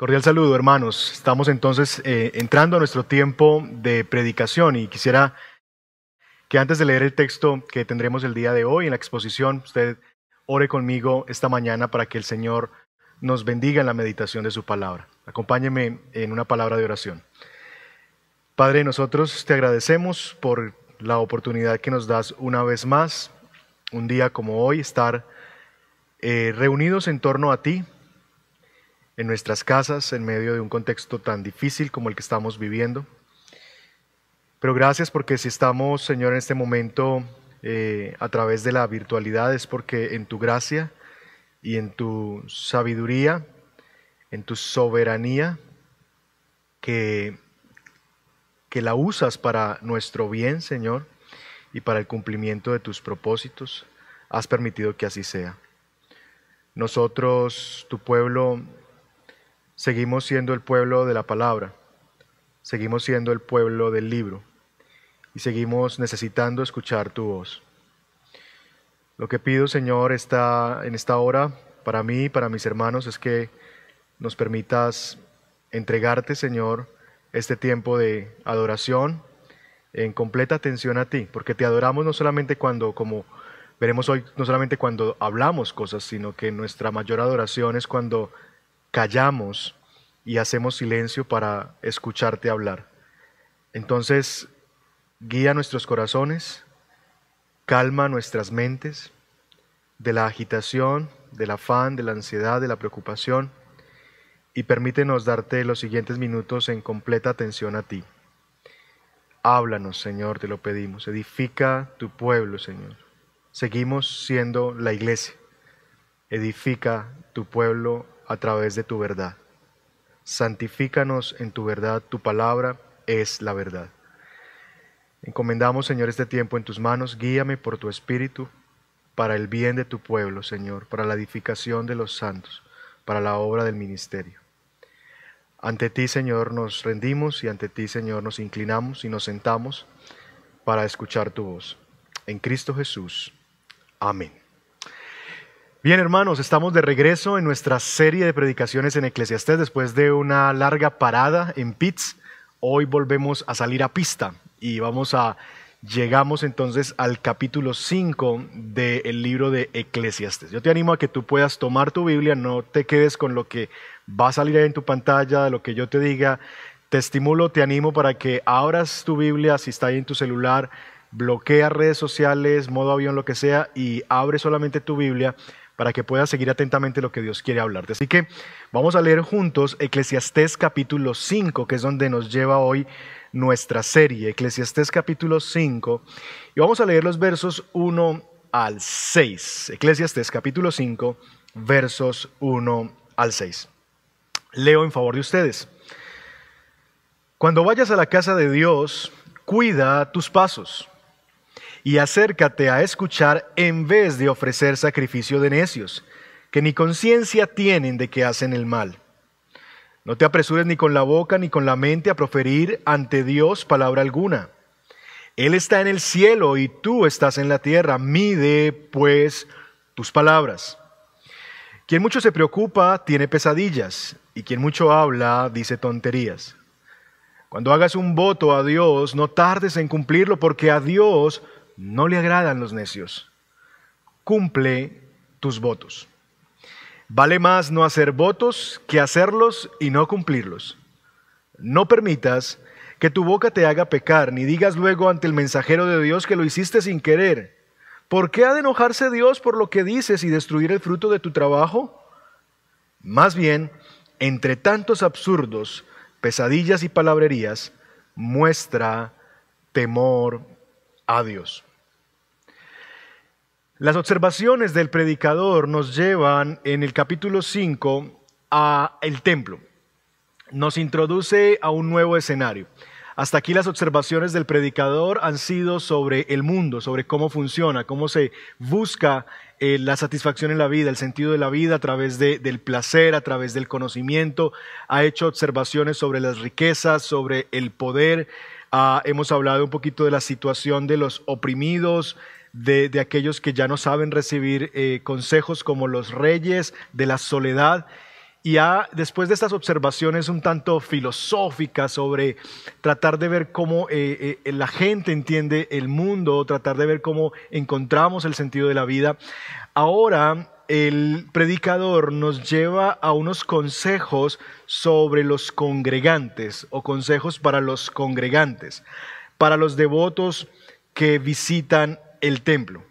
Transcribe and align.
Cordial 0.00 0.22
saludo, 0.22 0.54
hermanos. 0.54 1.12
Estamos 1.12 1.46
entonces 1.48 2.00
eh, 2.06 2.30
entrando 2.32 2.76
a 2.76 2.78
nuestro 2.78 3.04
tiempo 3.04 3.62
de 3.70 4.02
predicación 4.02 4.76
y 4.76 4.86
quisiera 4.86 5.34
que 6.48 6.58
antes 6.58 6.78
de 6.78 6.86
leer 6.86 7.02
el 7.02 7.12
texto 7.12 7.62
que 7.70 7.84
tendremos 7.84 8.24
el 8.24 8.32
día 8.32 8.54
de 8.54 8.64
hoy 8.64 8.86
en 8.86 8.92
la 8.92 8.96
exposición, 8.96 9.60
usted 9.62 9.98
ore 10.46 10.68
conmigo 10.68 11.26
esta 11.28 11.50
mañana 11.50 11.90
para 11.90 12.06
que 12.06 12.16
el 12.16 12.24
Señor 12.24 12.70
nos 13.20 13.44
bendiga 13.44 13.80
en 13.80 13.86
la 13.88 13.92
meditación 13.92 14.42
de 14.42 14.50
su 14.50 14.62
palabra. 14.62 15.06
Acompáñeme 15.26 16.00
en 16.14 16.32
una 16.32 16.46
palabra 16.46 16.78
de 16.78 16.84
oración. 16.86 17.22
Padre, 18.56 18.84
nosotros 18.84 19.44
te 19.44 19.52
agradecemos 19.52 20.34
por 20.40 20.72
la 20.98 21.18
oportunidad 21.18 21.78
que 21.78 21.90
nos 21.90 22.06
das 22.06 22.34
una 22.38 22.62
vez 22.62 22.86
más, 22.86 23.30
un 23.92 24.08
día 24.08 24.30
como 24.30 24.64
hoy, 24.64 24.80
estar 24.80 25.26
eh, 26.20 26.54
reunidos 26.56 27.06
en 27.06 27.20
torno 27.20 27.52
a 27.52 27.60
ti 27.60 27.84
en 29.20 29.26
nuestras 29.26 29.64
casas 29.64 30.14
en 30.14 30.24
medio 30.24 30.54
de 30.54 30.60
un 30.60 30.70
contexto 30.70 31.18
tan 31.18 31.42
difícil 31.42 31.90
como 31.90 32.08
el 32.08 32.14
que 32.14 32.22
estamos 32.22 32.58
viviendo. 32.58 33.04
Pero 34.60 34.72
gracias 34.72 35.10
porque 35.10 35.36
si 35.36 35.48
estamos, 35.48 36.02
Señor, 36.02 36.32
en 36.32 36.38
este 36.38 36.54
momento 36.54 37.22
eh, 37.62 38.16
a 38.18 38.30
través 38.30 38.64
de 38.64 38.72
la 38.72 38.86
virtualidad 38.86 39.54
es 39.54 39.66
porque 39.66 40.14
en 40.14 40.24
tu 40.24 40.38
gracia 40.38 40.90
y 41.60 41.76
en 41.76 41.90
tu 41.90 42.42
sabiduría, 42.48 43.44
en 44.30 44.42
tu 44.42 44.56
soberanía, 44.56 45.58
que, 46.80 47.36
que 48.70 48.80
la 48.80 48.94
usas 48.94 49.36
para 49.36 49.80
nuestro 49.82 50.30
bien, 50.30 50.62
Señor, 50.62 51.06
y 51.74 51.82
para 51.82 51.98
el 51.98 52.06
cumplimiento 52.06 52.72
de 52.72 52.78
tus 52.78 53.02
propósitos, 53.02 53.84
has 54.30 54.46
permitido 54.46 54.96
que 54.96 55.04
así 55.04 55.24
sea. 55.24 55.58
Nosotros, 56.74 57.86
tu 57.90 57.98
pueblo, 57.98 58.62
seguimos 59.80 60.26
siendo 60.26 60.52
el 60.52 60.60
pueblo 60.60 61.06
de 61.06 61.14
la 61.14 61.22
palabra, 61.22 61.72
seguimos 62.60 63.02
siendo 63.02 63.32
el 63.32 63.40
pueblo 63.40 63.90
del 63.90 64.10
libro 64.10 64.42
y 65.34 65.38
seguimos 65.38 65.98
necesitando 65.98 66.62
escuchar 66.62 67.08
tu 67.08 67.24
voz. 67.24 67.62
Lo 69.16 69.26
que 69.26 69.38
pido, 69.38 69.68
Señor, 69.68 70.12
está 70.12 70.82
en 70.84 70.94
esta 70.94 71.16
hora 71.16 71.52
para 71.82 72.02
mí 72.02 72.24
y 72.24 72.28
para 72.28 72.50
mis 72.50 72.66
hermanos 72.66 73.06
es 73.06 73.18
que 73.18 73.48
nos 74.18 74.36
permitas 74.36 75.16
entregarte, 75.70 76.34
Señor, 76.34 76.86
este 77.32 77.56
tiempo 77.56 77.96
de 77.96 78.36
adoración 78.44 79.22
en 79.94 80.12
completa 80.12 80.56
atención 80.56 80.98
a 80.98 81.06
ti, 81.06 81.26
porque 81.32 81.54
te 81.54 81.64
adoramos 81.64 82.04
no 82.04 82.12
solamente 82.12 82.56
cuando, 82.56 82.92
como 82.92 83.24
veremos 83.80 84.10
hoy, 84.10 84.26
no 84.36 84.44
solamente 84.44 84.76
cuando 84.76 85.16
hablamos 85.20 85.72
cosas, 85.72 86.04
sino 86.04 86.36
que 86.36 86.52
nuestra 86.52 86.90
mayor 86.90 87.20
adoración 87.20 87.78
es 87.78 87.86
cuando 87.86 88.30
callamos 88.90 89.76
y 90.24 90.38
hacemos 90.38 90.76
silencio 90.76 91.26
para 91.26 91.74
escucharte 91.82 92.50
hablar. 92.50 92.88
Entonces, 93.72 94.48
guía 95.20 95.54
nuestros 95.54 95.86
corazones, 95.86 96.64
calma 97.66 98.08
nuestras 98.08 98.50
mentes 98.50 99.12
de 99.98 100.12
la 100.12 100.26
agitación, 100.26 101.10
del 101.32 101.50
afán, 101.50 101.96
de 101.96 102.02
la 102.02 102.12
ansiedad, 102.12 102.60
de 102.60 102.68
la 102.68 102.76
preocupación, 102.76 103.50
y 104.54 104.64
permítenos 104.64 105.24
darte 105.24 105.64
los 105.64 105.78
siguientes 105.78 106.18
minutos 106.18 106.68
en 106.68 106.80
completa 106.80 107.30
atención 107.30 107.76
a 107.76 107.82
ti. 107.82 108.02
Háblanos, 109.42 110.00
Señor, 110.00 110.38
te 110.38 110.48
lo 110.48 110.58
pedimos. 110.58 111.06
Edifica 111.08 111.92
tu 111.98 112.10
pueblo, 112.10 112.58
Señor. 112.58 112.96
Seguimos 113.52 114.26
siendo 114.26 114.74
la 114.74 114.92
iglesia. 114.92 115.34
Edifica 116.28 117.08
tu 117.32 117.46
pueblo 117.46 118.06
a 118.30 118.36
través 118.36 118.76
de 118.76 118.84
tu 118.84 118.96
verdad. 118.96 119.36
Santifícanos 120.22 121.34
en 121.40 121.50
tu 121.50 121.64
verdad, 121.64 122.00
tu 122.00 122.20
palabra 122.20 122.80
es 123.08 123.42
la 123.42 123.52
verdad. 123.52 123.88
Encomendamos, 125.22 125.86
Señor, 125.86 126.08
este 126.08 126.26
tiempo 126.26 126.56
en 126.56 126.62
tus 126.62 126.78
manos, 126.78 127.18
guíame 127.18 127.56
por 127.56 127.76
tu 127.76 127.88
espíritu 127.88 128.48
para 129.16 129.34
el 129.34 129.48
bien 129.48 129.74
de 129.74 129.84
tu 129.84 129.98
pueblo, 129.98 130.44
Señor, 130.44 130.86
para 130.86 131.04
la 131.04 131.14
edificación 131.14 131.86
de 131.86 131.96
los 131.96 132.16
santos, 132.16 132.62
para 133.04 133.20
la 133.20 133.34
obra 133.34 133.64
del 133.64 133.74
ministerio. 133.74 134.38
Ante 135.58 135.90
ti, 135.90 136.06
Señor, 136.06 136.54
nos 136.54 136.84
rendimos 136.84 137.42
y 137.42 137.48
ante 137.48 137.68
ti, 137.68 137.88
Señor, 137.88 138.22
nos 138.22 138.38
inclinamos 138.38 139.04
y 139.04 139.08
nos 139.08 139.24
sentamos 139.24 139.86
para 140.64 140.84
escuchar 140.84 141.32
tu 141.32 141.42
voz. 141.42 141.76
En 142.28 142.38
Cristo 142.38 142.76
Jesús. 142.76 143.34
Amén. 143.98 144.39
Bien, 145.82 145.98
hermanos, 145.98 146.40
estamos 146.40 146.74
de 146.74 146.82
regreso 146.82 147.38
en 147.38 147.44
nuestra 147.44 147.80
serie 147.80 148.26
de 148.26 148.34
predicaciones 148.34 148.96
en 148.96 149.06
Eclesiastés 149.06 149.58
después 149.58 149.94
de 149.94 150.12
una 150.12 150.52
larga 150.52 150.98
parada 150.98 151.54
en 151.56 151.72
Pitts. 151.72 152.18
Hoy 152.60 152.84
volvemos 152.84 153.44
a 153.46 153.54
salir 153.54 153.82
a 153.82 153.88
pista 153.88 154.34
y 154.60 154.78
vamos 154.80 155.14
a 155.14 155.38
llegamos 155.80 156.42
entonces 156.42 156.94
al 156.98 157.22
capítulo 157.22 157.72
5 157.72 158.44
del 158.52 159.22
libro 159.22 159.50
de 159.50 159.70
Eclesiastés. 159.72 160.50
Yo 160.50 160.60
te 160.60 160.68
animo 160.68 160.92
a 160.92 160.98
que 160.98 161.08
tú 161.08 161.22
puedas 161.22 161.58
tomar 161.58 161.92
tu 161.92 162.04
Biblia, 162.04 162.34
no 162.34 162.62
te 162.62 162.84
quedes 162.84 163.16
con 163.16 163.34
lo 163.34 163.48
que 163.48 163.70
va 164.06 164.28
a 164.28 164.32
salir 164.32 164.58
ahí 164.58 164.66
en 164.66 164.74
tu 164.74 164.84
pantalla, 164.84 165.48
lo 165.48 165.62
que 165.62 165.74
yo 165.74 165.88
te 165.88 165.98
diga. 165.98 166.40
Te 166.90 166.98
estimulo, 166.98 167.52
te 167.52 167.62
animo 167.62 167.94
para 167.94 168.18
que 168.18 168.42
abras 168.44 169.02
tu 169.06 169.16
Biblia, 169.16 169.56
si 169.56 169.70
está 169.70 169.86
ahí 169.86 169.96
en 169.96 170.04
tu 170.04 170.14
celular, 170.14 170.68
bloquea 171.10 171.70
redes 171.70 171.96
sociales, 171.96 172.68
modo 172.68 172.92
avión, 172.92 173.14
lo 173.14 173.24
que 173.24 173.34
sea, 173.34 173.70
y 173.74 174.02
abre 174.10 174.38
solamente 174.38 174.82
tu 174.82 174.98
Biblia 174.98 175.34
para 175.80 175.94
que 175.94 176.04
puedas 176.04 176.28
seguir 176.28 176.50
atentamente 176.50 177.00
lo 177.00 177.10
que 177.10 177.22
Dios 177.22 177.42
quiere 177.42 177.58
hablarte. 177.58 177.94
Así 177.94 178.06
que 178.06 178.28
vamos 178.70 178.96
a 178.96 179.00
leer 179.00 179.22
juntos 179.22 179.78
Eclesiastés 179.80 180.58
capítulo 180.58 181.14
5, 181.14 181.66
que 181.66 181.76
es 181.76 181.80
donde 181.80 182.10
nos 182.10 182.30
lleva 182.30 182.58
hoy 182.58 182.86
nuestra 183.32 183.82
serie, 183.82 184.28
Eclesiastés 184.28 184.90
capítulo 184.90 185.40
5, 185.40 186.02
y 186.54 186.60
vamos 186.60 186.82
a 186.82 186.84
leer 186.84 187.02
los 187.02 187.18
versos 187.18 187.64
1 187.72 188.22
al 188.52 188.78
6. 188.78 189.70
Eclesiastés 189.70 190.30
capítulo 190.30 190.70
5, 190.70 191.16
versos 191.54 192.28
1 192.40 192.92
al 193.16 193.32
6. 193.32 193.70
Leo 194.52 194.84
en 194.84 194.92
favor 194.92 195.14
de 195.14 195.20
ustedes. 195.20 195.66
Cuando 197.38 197.64
vayas 197.64 197.90
a 197.90 197.96
la 197.96 198.04
casa 198.04 198.36
de 198.36 198.50
Dios, 198.50 199.14
cuida 199.46 200.12
tus 200.12 200.28
pasos 200.28 200.89
y 201.82 201.98
acércate 201.98 202.70
a 202.70 202.82
escuchar 202.82 203.50
en 203.56 203.86
vez 203.86 204.18
de 204.18 204.28
ofrecer 204.28 204.76
sacrificio 204.76 205.40
de 205.40 205.50
necios, 205.50 206.04
que 206.50 206.62
ni 206.62 206.72
conciencia 206.72 207.46
tienen 207.46 207.96
de 207.96 208.08
que 208.08 208.24
hacen 208.24 208.52
el 208.52 208.66
mal. 208.66 208.98
No 210.04 210.16
te 210.16 210.24
apresures 210.24 210.66
ni 210.66 210.76
con 210.76 210.94
la 210.94 211.02
boca 211.02 211.38
ni 211.38 211.48
con 211.48 211.66
la 211.66 211.76
mente 211.76 212.10
a 212.10 212.16
proferir 212.16 212.80
ante 212.84 213.22
Dios 213.22 213.64
palabra 213.64 214.02
alguna. 214.02 214.50
Él 215.36 215.54
está 215.54 215.80
en 215.80 215.86
el 215.86 216.00
cielo 216.00 216.56
y 216.56 216.68
tú 216.68 217.06
estás 217.06 217.38
en 217.38 217.48
la 217.48 217.60
tierra. 217.60 217.98
Mide, 217.98 218.72
pues, 218.72 219.46
tus 219.94 220.10
palabras. 220.10 220.78
Quien 221.86 222.02
mucho 222.02 222.20
se 222.20 222.32
preocupa 222.32 223.04
tiene 223.04 223.26
pesadillas, 223.26 224.16
y 224.34 224.42
quien 224.42 224.60
mucho 224.60 224.92
habla 224.92 225.50
dice 225.52 225.76
tonterías. 225.76 226.56
Cuando 227.48 227.72
hagas 227.72 227.96
un 227.96 228.14
voto 228.14 228.54
a 228.54 228.62
Dios, 228.62 229.14
no 229.14 229.28
tardes 229.28 229.76
en 229.76 229.88
cumplirlo, 229.88 230.38
porque 230.38 230.70
a 230.70 230.78
Dios 230.78 231.42
no 231.80 232.08
le 232.08 232.18
agradan 232.18 232.60
los 232.60 232.74
necios. 232.74 233.32
Cumple 234.22 235.00
tus 235.40 235.60
votos. 235.60 236.08
Vale 237.08 237.38
más 237.38 237.70
no 237.70 237.84
hacer 237.84 238.12
votos 238.12 238.82
que 238.86 239.00
hacerlos 239.00 239.70
y 239.80 239.88
no 239.88 240.06
cumplirlos. 240.06 240.76
No 241.56 241.88
permitas 241.88 242.58
que 242.98 243.08
tu 243.08 243.24
boca 243.24 243.50
te 243.50 243.64
haga 243.64 243.86
pecar, 243.86 244.30
ni 244.30 244.44
digas 244.44 244.76
luego 244.76 245.08
ante 245.08 245.26
el 245.26 245.32
mensajero 245.32 245.86
de 245.86 246.02
Dios 246.02 246.26
que 246.26 246.36
lo 246.36 246.44
hiciste 246.44 246.82
sin 246.82 247.00
querer. 247.00 247.56
¿Por 248.08 248.30
qué 248.30 248.44
ha 248.44 248.52
de 248.52 248.60
enojarse 248.60 249.08
Dios 249.08 249.40
por 249.40 249.56
lo 249.56 249.70
que 249.70 249.82
dices 249.82 250.22
y 250.22 250.28
destruir 250.28 250.72
el 250.72 250.80
fruto 250.80 251.08
de 251.08 251.18
tu 251.18 251.30
trabajo? 251.30 252.04
Más 253.00 253.34
bien, 253.34 253.70
entre 254.18 254.56
tantos 254.56 255.02
absurdos, 255.02 255.86
pesadillas 256.20 256.82
y 256.82 256.90
palabrerías, 256.90 257.72
muestra 258.14 259.14
temor 259.72 260.42
a 261.06 261.22
Dios. 261.22 261.64
Las 263.80 263.96
observaciones 263.96 264.74
del 264.74 264.90
predicador 264.90 265.66
nos 265.66 265.96
llevan 265.96 266.60
en 266.64 266.82
el 266.82 266.92
capítulo 266.92 267.40
5 267.40 268.26
a 268.50 268.98
el 269.00 269.22
templo. 269.22 269.58
Nos 270.50 270.76
introduce 270.76 271.58
a 271.62 271.70
un 271.70 271.88
nuevo 271.88 272.18
escenario. 272.18 272.66
Hasta 273.16 273.38
aquí 273.38 273.54
las 273.54 273.66
observaciones 273.66 274.34
del 274.34 274.44
predicador 274.44 275.18
han 275.22 275.38
sido 275.38 275.80
sobre 275.80 276.26
el 276.28 276.42
mundo, 276.42 276.82
sobre 276.82 277.06
cómo 277.06 277.30
funciona, 277.30 277.84
cómo 277.84 278.08
se 278.08 278.32
busca 278.58 279.24
eh, 279.60 279.78
la 279.80 279.96
satisfacción 279.96 280.50
en 280.50 280.58
la 280.58 280.68
vida, 280.68 280.90
el 280.90 280.96
sentido 280.96 281.32
de 281.32 281.38
la 281.38 281.48
vida 281.48 281.76
a 281.76 281.80
través 281.80 282.18
del 282.18 282.60
placer, 282.60 283.14
a 283.14 283.22
través 283.22 283.54
del 283.54 283.66
conocimiento. 283.66 284.52
Ha 284.88 285.04
hecho 285.04 285.26
observaciones 285.26 285.96
sobre 285.96 286.20
las 286.20 286.40
riquezas, 286.40 287.02
sobre 287.02 287.48
el 287.50 287.70
poder. 287.70 288.28
Ah, 288.72 289.00
hemos 289.06 289.32
hablado 289.32 289.64
un 289.64 289.70
poquito 289.70 290.04
de 290.04 290.10
la 290.10 290.20
situación 290.20 290.86
de 290.86 290.98
los 290.98 291.22
oprimidos, 291.24 292.18
de, 292.52 292.90
aquellos 293.00 293.40
que 293.40 293.52
ya 293.52 293.68
no 293.68 293.76
saben 293.76 294.10
recibir 294.10 294.70
eh, 294.74 295.00
consejos 295.02 295.64
como 295.64 295.88
los 295.88 296.10
reyes 296.12 296.74
de 296.92 297.06
la 297.06 297.18
soledad. 297.18 297.86
Y 298.42 298.56
después 298.92 299.28
de 299.28 299.34
estas 299.34 299.52
observaciones 299.52 300.30
un 300.30 300.40
tanto 300.40 300.80
filosóficas 300.80 301.92
sobre 301.92 302.36
tratar 302.80 303.18
de 303.18 303.28
ver 303.28 303.52
cómo 303.52 303.86
eh, 303.90 304.38
eh, 304.44 304.52
la 304.52 304.66
gente 304.66 305.12
entiende 305.12 305.68
el 305.70 305.88
mundo, 305.88 306.46
tratar 306.46 306.78
de 306.78 306.86
ver 306.86 307.02
cómo 307.02 307.32
encontramos 307.50 308.24
el 308.24 308.34
sentido 308.34 308.68
de 308.68 308.74
la 308.74 308.86
vida, 308.86 309.18
ahora 309.74 310.50
el 310.68 311.26
predicador 311.32 312.12
nos 312.12 312.48
lleva 312.48 312.92
a 312.92 313.12
unos 313.12 313.44
consejos 313.44 314.38
sobre 314.64 315.22
los 315.22 315.52
congregantes 315.52 316.66
o 316.70 316.82
consejos 316.82 317.38
para 317.38 317.60
los 317.60 317.90
congregantes, 317.90 318.84
para 319.36 319.58
los 319.58 319.76
devotos 319.76 320.48
que 320.94 321.18
visitan 321.18 321.98
el 322.20 322.42
templo. 322.42 322.84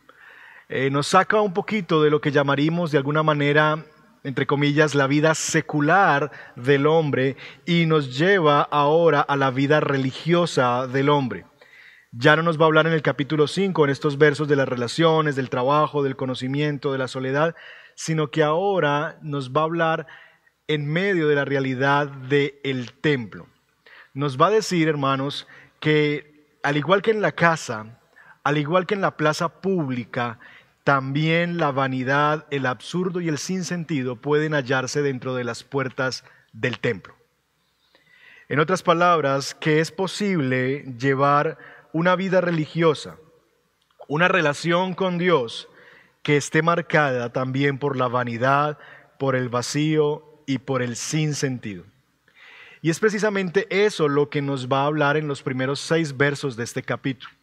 Eh, 0.67 0.89
nos 0.91 1.07
saca 1.07 1.41
un 1.41 1.53
poquito 1.53 2.03
de 2.03 2.11
lo 2.11 2.21
que 2.21 2.31
llamaríamos 2.31 2.91
de 2.91 2.99
alguna 2.99 3.23
manera, 3.23 3.85
entre 4.23 4.45
comillas, 4.45 4.93
la 4.93 5.07
vida 5.07 5.33
secular 5.33 6.31
del 6.55 6.85
hombre 6.85 7.37
y 7.65 7.85
nos 7.85 8.17
lleva 8.17 8.61
ahora 8.61 9.21
a 9.21 9.35
la 9.35 9.49
vida 9.49 9.79
religiosa 9.79 10.85
del 10.87 11.09
hombre. 11.09 11.45
Ya 12.11 12.35
no 12.35 12.43
nos 12.43 12.59
va 12.59 12.63
a 12.63 12.67
hablar 12.67 12.87
en 12.87 12.93
el 12.93 13.01
capítulo 13.01 13.47
5, 13.47 13.85
en 13.85 13.91
estos 13.91 14.17
versos 14.17 14.47
de 14.47 14.55
las 14.55 14.67
relaciones, 14.67 15.35
del 15.35 15.49
trabajo, 15.49 16.01
del 16.01 16.15
conocimiento, 16.15 16.91
de 16.91 16.97
la 16.97 17.07
soledad, 17.07 17.55
sino 17.95 18.31
que 18.31 18.43
ahora 18.43 19.19
nos 19.21 19.51
va 19.51 19.61
a 19.61 19.65
hablar 19.65 20.07
en 20.67 20.85
medio 20.85 21.27
de 21.27 21.35
la 21.35 21.45
realidad 21.45 22.07
del 22.07 22.93
templo. 23.01 23.47
Nos 24.13 24.39
va 24.39 24.47
a 24.47 24.51
decir, 24.51 24.87
hermanos, 24.87 25.47
que 25.79 26.57
al 26.63 26.77
igual 26.77 27.01
que 27.01 27.11
en 27.11 27.21
la 27.21 27.31
casa, 27.31 27.98
al 28.43 28.57
igual 28.57 28.85
que 28.85 28.95
en 28.95 29.01
la 29.01 29.17
plaza 29.17 29.61
pública, 29.61 30.39
también 30.83 31.57
la 31.57 31.71
vanidad, 31.71 32.47
el 32.51 32.65
absurdo 32.65 33.21
y 33.21 33.27
el 33.27 33.37
sinsentido 33.37 34.15
pueden 34.15 34.53
hallarse 34.53 35.01
dentro 35.01 35.35
de 35.35 35.43
las 35.43 35.63
puertas 35.63 36.23
del 36.53 36.79
templo. 36.79 37.15
En 38.47 38.59
otras 38.59 38.81
palabras, 38.81 39.53
que 39.53 39.79
es 39.79 39.91
posible 39.91 40.83
llevar 40.97 41.57
una 41.93 42.15
vida 42.15 42.41
religiosa, 42.41 43.17
una 44.07 44.27
relación 44.27 44.95
con 44.95 45.19
Dios 45.19 45.69
que 46.23 46.37
esté 46.37 46.61
marcada 46.61 47.31
también 47.31 47.77
por 47.77 47.95
la 47.95 48.07
vanidad, 48.07 48.79
por 49.19 49.35
el 49.35 49.49
vacío 49.49 50.41
y 50.47 50.57
por 50.57 50.81
el 50.81 50.95
sinsentido. 50.95 51.83
Y 52.81 52.89
es 52.89 52.99
precisamente 52.99 53.67
eso 53.69 54.07
lo 54.07 54.29
que 54.29 54.41
nos 54.41 54.67
va 54.67 54.81
a 54.81 54.85
hablar 54.87 55.17
en 55.17 55.27
los 55.27 55.43
primeros 55.43 55.79
seis 55.79 56.15
versos 56.15 56.55
de 56.55 56.63
este 56.63 56.81
capítulo. 56.81 57.38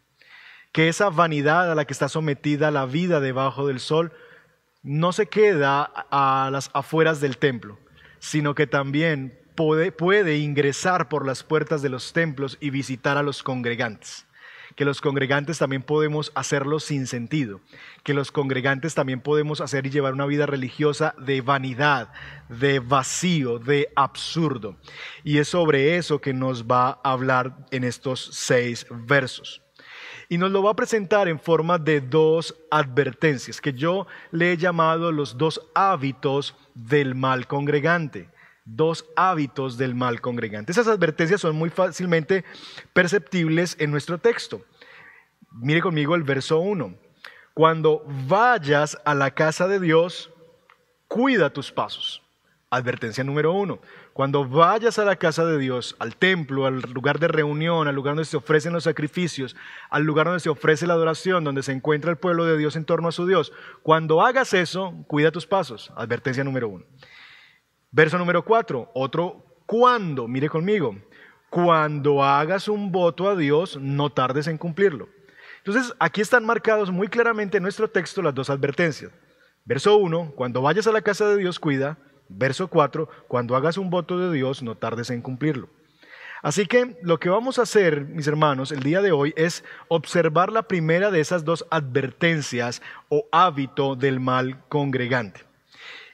Que 0.77 0.91
esa 0.91 1.09
vanidad 1.09 1.73
a 1.73 1.75
la 1.75 1.87
que 1.87 1.95
está 1.95 2.07
sometida 2.11 2.71
la 2.71 2.85
vida 2.85 3.19
debajo 3.21 3.67
del 3.67 3.81
sol 3.81 4.13
no 4.83 5.15
se 5.15 5.25
queda 5.25 5.91
a 6.11 6.51
las 6.53 6.69
afueras 6.75 7.19
del 7.23 7.39
templo, 7.39 7.79
sino 8.19 8.55
que 8.55 8.67
también 8.67 9.41
puede, 9.55 9.91
puede 9.91 10.37
ingresar 10.37 11.09
por 11.09 11.25
las 11.27 11.45
puertas 11.45 11.81
de 11.81 11.89
los 11.89 12.13
templos 12.13 12.59
y 12.61 12.69
visitar 12.69 13.17
a 13.17 13.23
los 13.23 13.43
congregantes 13.43 14.27
que 14.75 14.85
los 14.85 15.01
congregantes 15.01 15.57
también 15.57 15.83
podemos 15.83 16.33
hacerlo 16.35 16.81
sin 16.81 17.07
sentido, 17.07 17.63
que 18.03 18.13
los 18.13 18.31
congregantes 18.31 18.95
también 18.95 19.23
podemos 19.23 19.63
hacer 19.63 19.87
y 19.87 19.91
llevar 19.91 20.13
una 20.13 20.27
vida 20.27 20.45
religiosa 20.45 21.15
de 21.17 21.41
vanidad, 21.41 22.13
de 22.51 22.81
vacío, 22.81 23.59
de 23.59 23.89
absurdo. 23.97 24.77
Y 25.25 25.39
es 25.39 25.49
sobre 25.49 25.97
eso 25.97 26.21
que 26.21 26.35
nos 26.35 26.65
va 26.65 27.01
a 27.03 27.13
hablar 27.13 27.57
en 27.71 27.85
estos 27.85 28.29
seis 28.35 28.87
versos. 28.91 29.66
Y 30.29 30.39
nos 30.39 30.51
lo 30.51 30.63
va 30.63 30.73
a 30.73 30.77
presentar 30.77 31.29
en 31.29 31.39
forma 31.39 31.79
de 31.79 32.01
dos 32.01 32.57
advertencias, 32.71 33.61
que 33.61 33.73
yo 33.73 34.07
le 34.31 34.53
he 34.53 34.57
llamado 34.57 35.13
los 35.13 35.39
dos 35.39 35.61
hábitos 35.75 36.57
del 36.75 37.15
mal 37.15 37.47
congregante 37.47 38.29
dos 38.67 39.07
hábitos 39.15 39.79
del 39.79 39.95
mal 39.95 40.21
congregante. 40.21 40.73
Esas 40.73 40.89
advertencias 40.89 41.41
son 41.41 41.57
muy 41.57 41.71
fácilmente 41.71 42.45
perceptibles 42.93 43.77
en 43.79 43.91
nuestro 43.91 44.19
texto. 44.19 44.61
Mire 45.53 45.81
conmigo 45.81 46.15
el 46.15 46.25
verso 46.25 46.59
1. 46.59 46.95
Cuando 47.55 48.05
vayas 48.27 48.99
a 49.05 49.15
la 49.15 49.31
casa 49.31 49.67
de 49.67 49.81
Dios, 49.81 50.31
cuida 51.09 51.51
tus 51.51 51.73
pasos. 51.73 52.23
Advertencia 52.69 53.23
número 53.23 53.53
uno. 53.53 53.81
Cuando 54.13 54.45
vayas 54.45 54.99
a 54.99 55.05
la 55.05 55.17
casa 55.17 55.45
de 55.45 55.57
Dios, 55.57 55.95
al 56.01 56.17
templo, 56.17 56.67
al 56.67 56.81
lugar 56.81 57.21
de 57.21 57.29
reunión, 57.29 57.87
al 57.87 57.95
lugar 57.95 58.15
donde 58.15 58.25
se 58.25 58.37
ofrecen 58.37 58.73
los 58.73 58.85
sacrificios, 58.85 59.55
al 59.89 60.03
lugar 60.03 60.27
donde 60.27 60.41
se 60.41 60.49
ofrece 60.49 60.87
la 60.87 60.95
adoración, 60.95 61.45
donde 61.45 61.63
se 61.63 61.73
encuentra 61.73 62.11
el 62.11 62.17
pueblo 62.17 62.45
de 62.45 62.59
Dios 62.59 62.75
en 62.75 62.85
torno 62.85 63.09
a 63.09 63.13
su 63.13 63.27
Dios, 63.27 63.53
cuando 63.83 64.21
hagas 64.21 64.53
eso, 64.53 64.95
cuida 65.07 65.31
tus 65.31 65.47
pasos. 65.47 65.93
Advertencia 65.97 66.43
número 66.43 66.69
uno. 66.69 66.85
Verso 67.93 68.19
número 68.19 68.45
4, 68.45 68.91
otro 68.95 69.45
cuando, 69.65 70.27
mire 70.29 70.49
conmigo, 70.49 70.97
cuando 71.51 72.23
hagas 72.23 72.69
un 72.69 72.93
voto 72.93 73.29
a 73.29 73.37
Dios, 73.37 73.79
no 73.81 74.11
tardes 74.11 74.47
en 74.49 74.59
cumplirlo. 74.59 75.09
Entonces, 75.59 75.95
aquí 75.99 76.21
están 76.21 76.45
marcados 76.45 76.91
muy 76.91 77.09
claramente 77.09 77.57
en 77.57 77.63
nuestro 77.63 77.89
texto 77.89 78.23
las 78.23 78.35
dos 78.35 78.51
advertencias. 78.51 79.13
Verso 79.65 79.97
1, 79.97 80.35
cuando 80.37 80.63
vayas 80.63 80.87
a 80.87 80.93
la 80.93 81.03
casa 81.03 81.29
de 81.29 81.39
Dios, 81.39 81.59
cuida. 81.59 81.99
Verso 82.29 82.69
4, 82.69 83.09
cuando 83.29 83.57
hagas 83.57 83.79
un 83.79 83.91
voto 83.91 84.19
de 84.19 84.35
Dios, 84.35 84.63
no 84.63 84.77
tardes 84.77 85.11
en 85.11 85.23
cumplirlo. 85.23 85.69
Así 86.43 86.67
que 86.67 86.97
lo 87.03 87.19
que 87.19 87.29
vamos 87.29 87.59
a 87.59 87.63
hacer, 87.63 88.05
mis 88.05 88.27
hermanos, 88.27 88.71
el 88.71 88.83
día 88.83 89.01
de 89.01 89.13
hoy 89.13 89.33
es 89.37 89.65
observar 89.89 90.53
la 90.53 90.63
primera 90.63 91.11
de 91.11 91.21
esas 91.21 91.45
dos 91.45 91.67
advertencias 91.71 92.83
o 93.09 93.27
hábito 93.33 93.97
del 93.97 94.21
mal 94.21 94.63
congregante. 94.69 95.41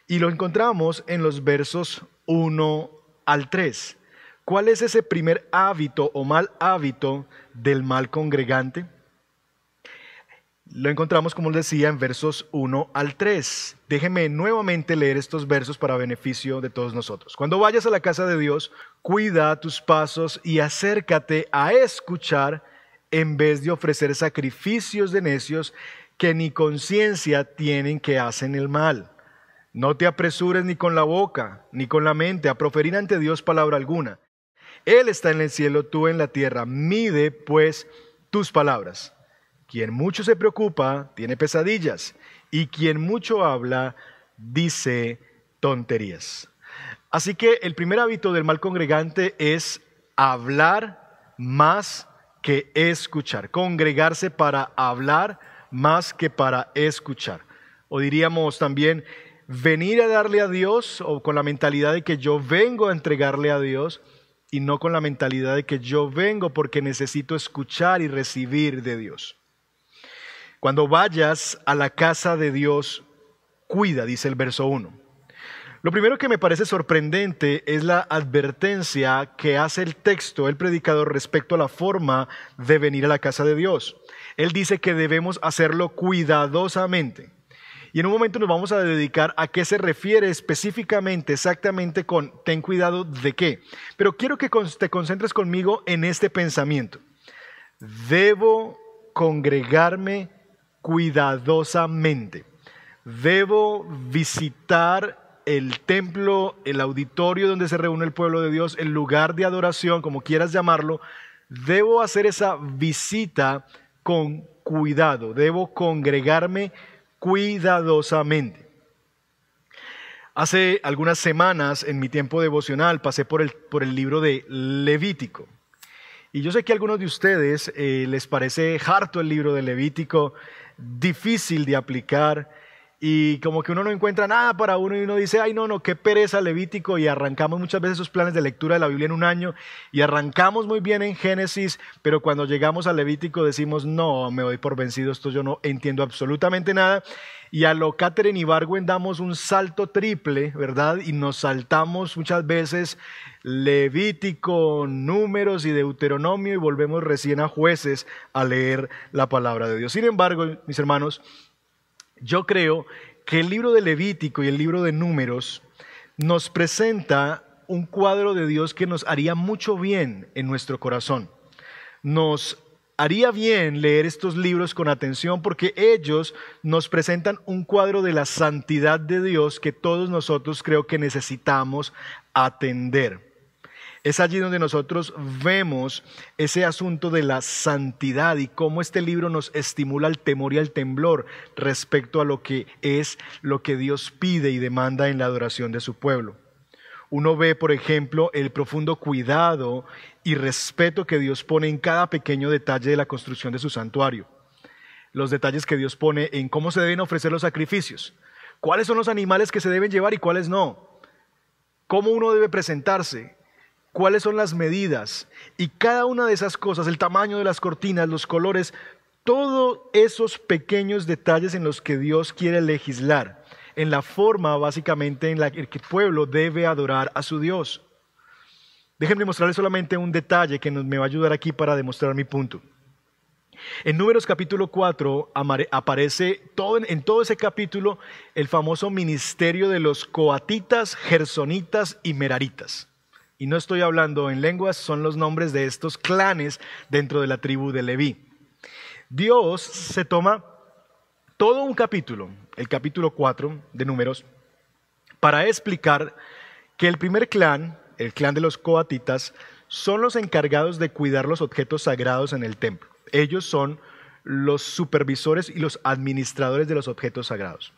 Y 0.07 0.19
lo 0.19 0.31
encontramos 0.31 1.05
en 1.07 1.23
los 1.23 1.45
versos 1.45 2.03
1 2.27 2.91
al 3.27 3.51
3. 3.51 3.97
¿Cuál 4.45 4.69
es 4.69 4.83
ese 4.83 5.03
primer 5.03 5.49
hábito 5.53 6.11
o 6.15 6.25
mal 6.25 6.51
hábito 6.59 7.27
del 7.55 7.83
mal 7.83 8.11
congregante? 8.11 8.87
Lo 10.75 10.89
encontramos, 10.89 11.35
como 11.35 11.51
les 11.51 11.69
decía, 11.69 11.91
en 11.91 11.99
versos 11.99 12.49
1 12.51 12.91
al 12.95 13.15
3. 13.17 13.77
Déjeme 13.91 14.31
nuevamente 14.31 14.97
leer 14.97 15.19
estos 15.19 15.47
versos 15.47 15.77
para 15.77 15.99
beneficio 15.99 16.63
de 16.63 16.71
todos 16.71 16.95
nosotros. 16.95 17.37
Cuando 17.37 17.59
vayas 17.59 17.85
a 17.85 17.91
la 17.91 18.01
casa 18.01 18.25
de 18.25 18.39
Dios, 18.39 18.73
cuida 19.03 19.61
tus 19.61 19.83
pasos 19.83 20.41
y 20.43 20.61
acércate 20.61 21.47
a 21.53 21.75
escuchar 21.75 22.65
en 23.11 23.37
vez 23.37 23.63
de 23.63 23.71
ofrecer 23.71 24.15
sacrificios 24.15 25.13
de 25.13 25.21
necios 25.21 25.75
que 26.17 26.33
ni 26.33 26.51
conciencia 26.51 27.45
tienen 27.45 28.01
que 28.01 28.19
hacen 28.19 28.55
el 28.55 28.71
mal. 28.71 29.11
No 29.75 29.99
te 29.99 30.07
apresures 30.07 30.65
ni 30.65 30.77
con 30.77 30.95
la 30.95 31.03
boca, 31.03 31.67
ni 31.71 31.87
con 31.87 32.03
la 32.05 32.15
mente 32.15 32.49
a 32.49 32.57
proferir 32.57 32.97
ante 32.97 33.19
Dios 33.19 33.43
palabra 33.43 33.77
alguna. 33.77 34.21
Él 34.87 35.11
está 35.11 35.33
en 35.33 35.43
el 35.43 35.51
cielo, 35.51 35.85
tú 35.85 36.09
en 36.09 36.17
la 36.17 36.29
tierra. 36.29 36.65
Mide, 36.65 37.31
pues, 37.31 37.87
tus 38.31 38.51
palabras. 38.53 39.15
Quien 39.73 39.91
mucho 39.91 40.23
se 40.23 40.37
preocupa, 40.37 41.13
tiene 41.17 41.35
pesadillas, 41.35 42.15
y 42.51 42.67
quien 42.67 43.01
mucho 43.01 43.43
habla, 43.43 43.97
dice 44.37 45.19
tonterías. 45.61 46.51
Así 47.11 47.35
que 47.35 47.55
el 47.63 47.75
primer 47.75 47.99
hábito 47.99 48.35
del 48.35 48.45
mal 48.45 48.61
congregante 48.61 49.35
es 49.39 49.81
hablar 50.15 51.33
más 51.39 52.07
que 52.43 52.71
escuchar, 52.75 53.51
congregarse 53.51 54.31
para 54.31 54.75
hablar 54.77 55.41
más 55.71 56.13
que 56.13 56.29
para 56.29 56.71
escuchar. 56.75 57.41
O 57.89 57.99
diríamos 57.99 58.59
también, 58.59 59.05
venir 59.47 60.03
a 60.03 60.07
darle 60.07 60.43
a 60.43 60.49
Dios 60.49 61.01
o 61.01 61.23
con 61.23 61.35
la 61.35 61.43
mentalidad 61.43 61.95
de 61.95 62.03
que 62.03 62.19
yo 62.19 62.39
vengo 62.39 62.89
a 62.89 62.93
entregarle 62.93 63.51
a 63.51 63.59
Dios 63.59 64.03
y 64.51 64.61
no 64.61 64.79
con 64.79 64.93
la 64.93 65.01
mentalidad 65.01 65.57
de 65.57 65.65
que 65.65 65.79
yo 65.79 66.11
vengo 66.11 66.51
porque 66.51 66.83
necesito 66.83 67.35
escuchar 67.35 68.03
y 68.03 68.09
recibir 68.09 68.83
de 68.83 68.99
Dios. 68.99 69.39
Cuando 70.63 70.87
vayas 70.87 71.59
a 71.67 71.75
la 71.75 71.91
casa 71.91 72.37
de 72.37 72.53
Dios, 72.53 73.03
cuida, 73.67 74.07
dice 74.07 74.29
el 74.29 74.37
verso 74.37 74.67
1. 74.67 74.97
Lo 75.83 75.91
primero 75.91 76.19
que 76.19 76.29
me 76.29 76.39
parece 76.39 76.67
sorprendente 76.67 77.65
es 77.67 77.83
la 77.83 77.99
advertencia 77.99 79.33
que 79.37 79.59
hace 79.59 79.83
el 79.83 79.97
texto, 79.97 80.49
el 80.49 80.57
predicador, 80.57 81.13
respecto 81.13 81.57
a 81.57 81.59
la 81.59 81.67
forma 81.67 82.29
de 82.59 82.79
venir 82.79 83.05
a 83.05 83.09
la 83.09 83.19
casa 83.19 83.43
de 83.43 83.57
Dios. 83.57 83.97
Él 84.37 84.53
dice 84.53 84.79
que 84.79 84.95
debemos 84.95 85.41
hacerlo 85.43 85.89
cuidadosamente. 85.89 87.33
Y 87.93 87.99
en 87.99 88.07
un 88.07 88.13
momento 88.13 88.39
nos 88.39 88.49
vamos 88.49 88.71
a 88.71 88.85
dedicar 88.85 89.35
a 89.37 89.49
qué 89.49 89.65
se 89.65 89.79
refiere 89.79 90.31
específicamente, 90.31 91.33
exactamente 91.33 92.07
con 92.07 92.33
ten 92.45 92.63
cuidado 92.63 93.03
de 93.03 93.33
qué. 93.33 93.59
Pero 93.97 94.17
quiero 94.17 94.39
que 94.39 94.49
te 94.79 94.91
concentres 94.91 95.35
conmigo 95.35 95.83
en 95.87 96.05
este 96.05 96.31
pensamiento. 96.31 97.01
Debo 98.09 98.79
congregarme 99.13 100.42
cuidadosamente. 100.83 102.45
Debo 103.05 103.85
visitar 104.11 105.41
el 105.47 105.81
templo, 105.81 106.57
el 106.65 106.81
auditorio 106.81 107.49
donde 107.49 107.69
se 107.69 107.79
reúne 107.79 108.05
el 108.05 108.13
pueblo 108.13 108.41
de 108.41 108.51
Dios, 108.51 108.77
el 108.79 108.93
lugar 108.93 109.35
de 109.35 109.45
adoración, 109.45 110.03
como 110.03 110.21
quieras 110.21 110.53
llamarlo. 110.53 111.01
Debo 111.49 112.03
hacer 112.03 112.27
esa 112.27 112.57
visita 112.61 113.67
con 114.03 114.45
cuidado. 114.63 115.35
Debo 115.35 115.73
congregarme 115.73 116.73
cuidadosamente. 117.19 118.69
Hace 120.35 120.81
algunas 120.83 121.19
semanas 121.19 121.85
en 121.85 121.99
mi 121.99 122.09
tiempo 122.09 122.41
devocional 122.41 123.01
pasé 123.01 123.25
por 123.25 123.43
el, 123.43 123.51
por 123.51 123.83
el 123.83 123.95
libro 123.95 124.21
de 124.21 124.45
Levítico. 124.49 125.47
Y 126.35 126.41
yo 126.41 126.51
sé 126.51 126.65
que 126.65 126.73
a 126.73 126.75
algunos 126.75 126.99
de 126.99 127.05
ustedes 127.05 127.71
eh, 127.77 128.07
les 128.09 128.27
parece 128.27 128.81
harto 128.87 129.21
el 129.21 129.29
libro 129.29 129.53
de 129.53 129.61
Levítico, 129.61 130.33
difícil 130.79 131.67
de 131.67 131.77
aplicar 131.77 132.49
y 133.05 133.41
como 133.41 133.65
que 133.65 133.73
uno 133.73 133.83
no 133.83 133.91
encuentra 133.91 134.29
nada 134.29 134.57
para 134.57 134.77
uno 134.77 134.97
y 134.97 135.01
uno 135.01 135.17
dice, 135.17 135.41
ay 135.41 135.53
no, 135.53 135.67
no, 135.67 135.83
qué 135.83 135.97
pereza 135.97 136.41
Levítico 136.41 136.99
y 136.99 137.09
arrancamos 137.09 137.59
muchas 137.59 137.81
veces 137.81 137.97
esos 137.97 138.11
planes 138.11 138.33
de 138.33 138.41
lectura 138.41 138.77
de 138.77 138.79
la 138.79 138.87
Biblia 138.87 139.07
en 139.07 139.13
un 139.13 139.25
año 139.25 139.57
y 139.91 140.03
arrancamos 140.03 140.69
muy 140.69 140.79
bien 140.79 141.03
en 141.03 141.17
Génesis, 141.17 141.81
pero 142.03 142.23
cuando 142.23 142.45
llegamos 142.45 142.87
a 142.87 142.93
Levítico 142.93 143.43
decimos, 143.43 143.85
no, 143.85 144.31
me 144.31 144.45
voy 144.45 144.57
por 144.57 144.77
vencido, 144.77 145.11
esto 145.11 145.31
yo 145.31 145.43
no 145.43 145.59
entiendo 145.65 146.05
absolutamente 146.05 146.75
nada. 146.75 147.03
Y 147.51 147.65
a 147.65 147.75
lo 147.75 147.97
Catherine 147.97 148.39
y 148.39 148.45
Barwen 148.45 148.87
damos 148.87 149.19
un 149.19 149.35
salto 149.35 149.89
triple, 149.89 150.53
¿verdad? 150.57 150.99
Y 151.05 151.13
nos 151.13 151.39
saltamos 151.39 152.17
muchas 152.17 152.47
veces 152.47 152.99
Levítico, 153.43 154.87
números 154.89 155.67
y 155.67 155.73
Deuteronomio 155.73 156.55
y 156.55 156.57
volvemos 156.57 157.03
recién 157.03 157.41
a 157.41 157.49
jueces 157.49 158.07
a 158.33 158.45
leer 158.45 158.89
la 159.11 159.29
palabra 159.29 159.69
de 159.69 159.77
Dios. 159.77 159.93
Sin 159.93 160.05
embargo, 160.05 160.47
mis 160.67 160.79
hermanos, 160.79 161.21
yo 162.23 162.47
creo 162.47 162.87
que 163.27 163.41
el 163.41 163.51
libro 163.51 163.73
de 163.73 163.81
Levítico 163.81 164.43
y 164.43 164.49
el 164.49 164.59
libro 164.59 164.83
de 164.83 164.93
Números 164.93 165.63
nos 166.17 166.51
presenta 166.51 167.45
un 167.67 167.87
cuadro 167.87 168.35
de 168.35 168.47
Dios 168.47 168.75
que 168.75 168.87
nos 168.87 169.05
haría 169.07 169.35
mucho 169.35 169.77
bien 169.77 170.29
en 170.35 170.47
nuestro 170.47 170.79
corazón. 170.79 171.31
Nos 172.03 172.59
haría 172.97 173.31
bien 173.31 173.81
leer 173.81 174.07
estos 174.07 174.37
libros 174.37 174.75
con 174.75 174.89
atención 174.89 175.43
porque 175.43 175.73
ellos 175.77 176.35
nos 176.63 176.89
presentan 176.89 177.39
un 177.47 177.65
cuadro 177.65 178.03
de 178.03 178.13
la 178.13 178.27
santidad 178.27 179.01
de 179.01 179.23
Dios 179.23 179.59
que 179.59 179.73
todos 179.73 180.11
nosotros 180.11 180.63
creo 180.63 180.87
que 180.87 180.99
necesitamos 180.99 181.93
atender. 182.35 183.32
Es 184.05 184.19
allí 184.19 184.39
donde 184.39 184.59
nosotros 184.59 185.15
vemos 185.45 186.03
ese 186.37 186.65
asunto 186.65 187.11
de 187.11 187.23
la 187.23 187.41
santidad 187.41 188.37
y 188.37 188.49
cómo 188.49 188.81
este 188.81 189.01
libro 189.01 189.29
nos 189.29 189.53
estimula 189.55 190.09
el 190.09 190.19
temor 190.19 190.53
y 190.53 190.59
el 190.59 190.73
temblor 190.73 191.25
respecto 191.55 192.21
a 192.21 192.25
lo 192.25 192.43
que 192.43 192.67
es 192.83 193.17
lo 193.43 193.63
que 193.63 193.77
Dios 193.77 194.11
pide 194.11 194.51
y 194.51 194.59
demanda 194.59 195.09
en 195.09 195.19
la 195.19 195.27
adoración 195.27 195.71
de 195.71 195.79
su 195.79 195.95
pueblo. 195.95 196.37
Uno 197.11 197.37
ve, 197.37 197.55
por 197.55 197.71
ejemplo, 197.71 198.31
el 198.33 198.51
profundo 198.51 198.97
cuidado 198.97 199.85
y 200.25 200.35
respeto 200.35 201.07
que 201.07 201.21
Dios 201.21 201.45
pone 201.45 201.69
en 201.69 201.79
cada 201.79 202.11
pequeño 202.11 202.51
detalle 202.51 202.91
de 202.91 202.97
la 202.97 203.07
construcción 203.07 203.53
de 203.53 203.61
su 203.61 203.71
santuario. 203.71 204.27
Los 205.13 205.31
detalles 205.31 205.65
que 205.65 205.77
Dios 205.77 205.95
pone 205.95 206.29
en 206.33 206.49
cómo 206.49 206.73
se 206.73 206.81
deben 206.81 206.99
ofrecer 206.99 207.31
los 207.31 207.43
sacrificios, 207.43 208.15
cuáles 208.59 208.89
son 208.89 208.97
los 208.97 209.09
animales 209.09 209.53
que 209.53 209.61
se 209.61 209.69
deben 209.69 209.93
llevar 209.93 210.13
y 210.13 210.19
cuáles 210.19 210.49
no, 210.49 211.01
cómo 211.87 212.11
uno 212.11 212.33
debe 212.33 212.49
presentarse, 212.49 213.37
cuáles 213.93 214.23
son 214.23 214.37
las 214.37 214.55
medidas 214.55 215.29
y 215.57 215.69
cada 215.69 216.07
una 216.07 216.27
de 216.27 216.33
esas 216.33 216.57
cosas, 216.57 216.87
el 216.87 216.99
tamaño 216.99 217.39
de 217.39 217.45
las 217.45 217.61
cortinas, 217.61 218.09
los 218.09 218.27
colores, 218.27 218.75
todos 219.25 219.81
esos 219.93 220.39
pequeños 220.39 221.07
detalles 221.07 221.55
en 221.55 221.63
los 221.63 221.81
que 221.81 221.99
Dios 221.99 222.33
quiere 222.33 222.61
legislar, 222.61 223.45
en 223.77 223.91
la 223.91 224.03
forma 224.03 224.57
básicamente 224.57 225.31
en 225.31 225.39
la 225.39 225.51
que 225.51 225.61
el 225.61 225.69
pueblo 225.69 226.27
debe 226.27 226.67
adorar 226.67 227.13
a 227.15 227.23
su 227.23 227.39
Dios. 227.39 227.83
Déjenme 228.99 229.25
mostrarles 229.25 229.57
solamente 229.57 229.97
un 229.97 230.13
detalle 230.13 230.59
que 230.59 230.71
me 230.71 230.99
va 230.99 231.05
a 231.05 231.07
ayudar 231.07 231.33
aquí 231.33 231.53
para 231.53 231.77
demostrar 231.77 232.15
mi 232.15 232.25
punto. 232.25 232.61
En 233.85 233.97
Números 233.97 234.27
capítulo 234.27 234.69
4 234.69 235.33
aparece 235.71 236.43
todo, 236.57 236.79
en 236.85 237.03
todo 237.03 237.23
ese 237.23 237.37
capítulo 237.37 237.99
el 238.35 238.49
famoso 238.49 238.91
ministerio 238.91 239.69
de 239.69 239.79
los 239.79 240.05
coatitas, 240.05 240.97
gersonitas 240.97 241.99
y 242.03 242.15
meraritas 242.15 242.89
y 243.39 243.47
no 243.47 243.57
estoy 243.57 243.81
hablando 243.81 244.31
en 244.31 244.41
lenguas, 244.41 244.77
son 244.77 245.03
los 245.03 245.17
nombres 245.17 245.53
de 245.53 245.67
estos 245.67 245.99
clanes 245.99 246.61
dentro 246.89 247.21
de 247.21 247.27
la 247.27 247.39
tribu 247.39 247.73
de 247.73 247.83
Leví. 247.83 248.17
Dios 249.09 249.63
se 249.63 250.05
toma 250.05 250.45
todo 251.37 251.65
un 251.65 251.75
capítulo, 251.75 252.31
el 252.57 252.69
capítulo 252.69 253.11
4 253.11 253.61
de 253.73 253.85
números, 253.85 254.25
para 255.21 255.47
explicar 255.47 256.15
que 256.77 256.89
el 256.89 256.99
primer 256.99 257.29
clan, 257.29 257.79
el 257.99 258.15
clan 258.15 258.35
de 258.35 258.41
los 258.41 258.59
coatitas, 258.59 259.35
son 259.69 260.03
los 260.03 260.17
encargados 260.17 260.79
de 260.79 260.91
cuidar 260.91 261.27
los 261.27 261.41
objetos 261.41 261.83
sagrados 261.83 262.33
en 262.33 262.45
el 262.45 262.57
templo. 262.57 262.89
Ellos 263.11 263.45
son 263.45 263.81
los 264.25 264.63
supervisores 264.63 265.49
y 265.49 265.59
los 265.59 265.81
administradores 265.85 266.69
de 266.69 266.75
los 266.75 266.89
objetos 266.89 267.29
sagrados. 267.29 267.73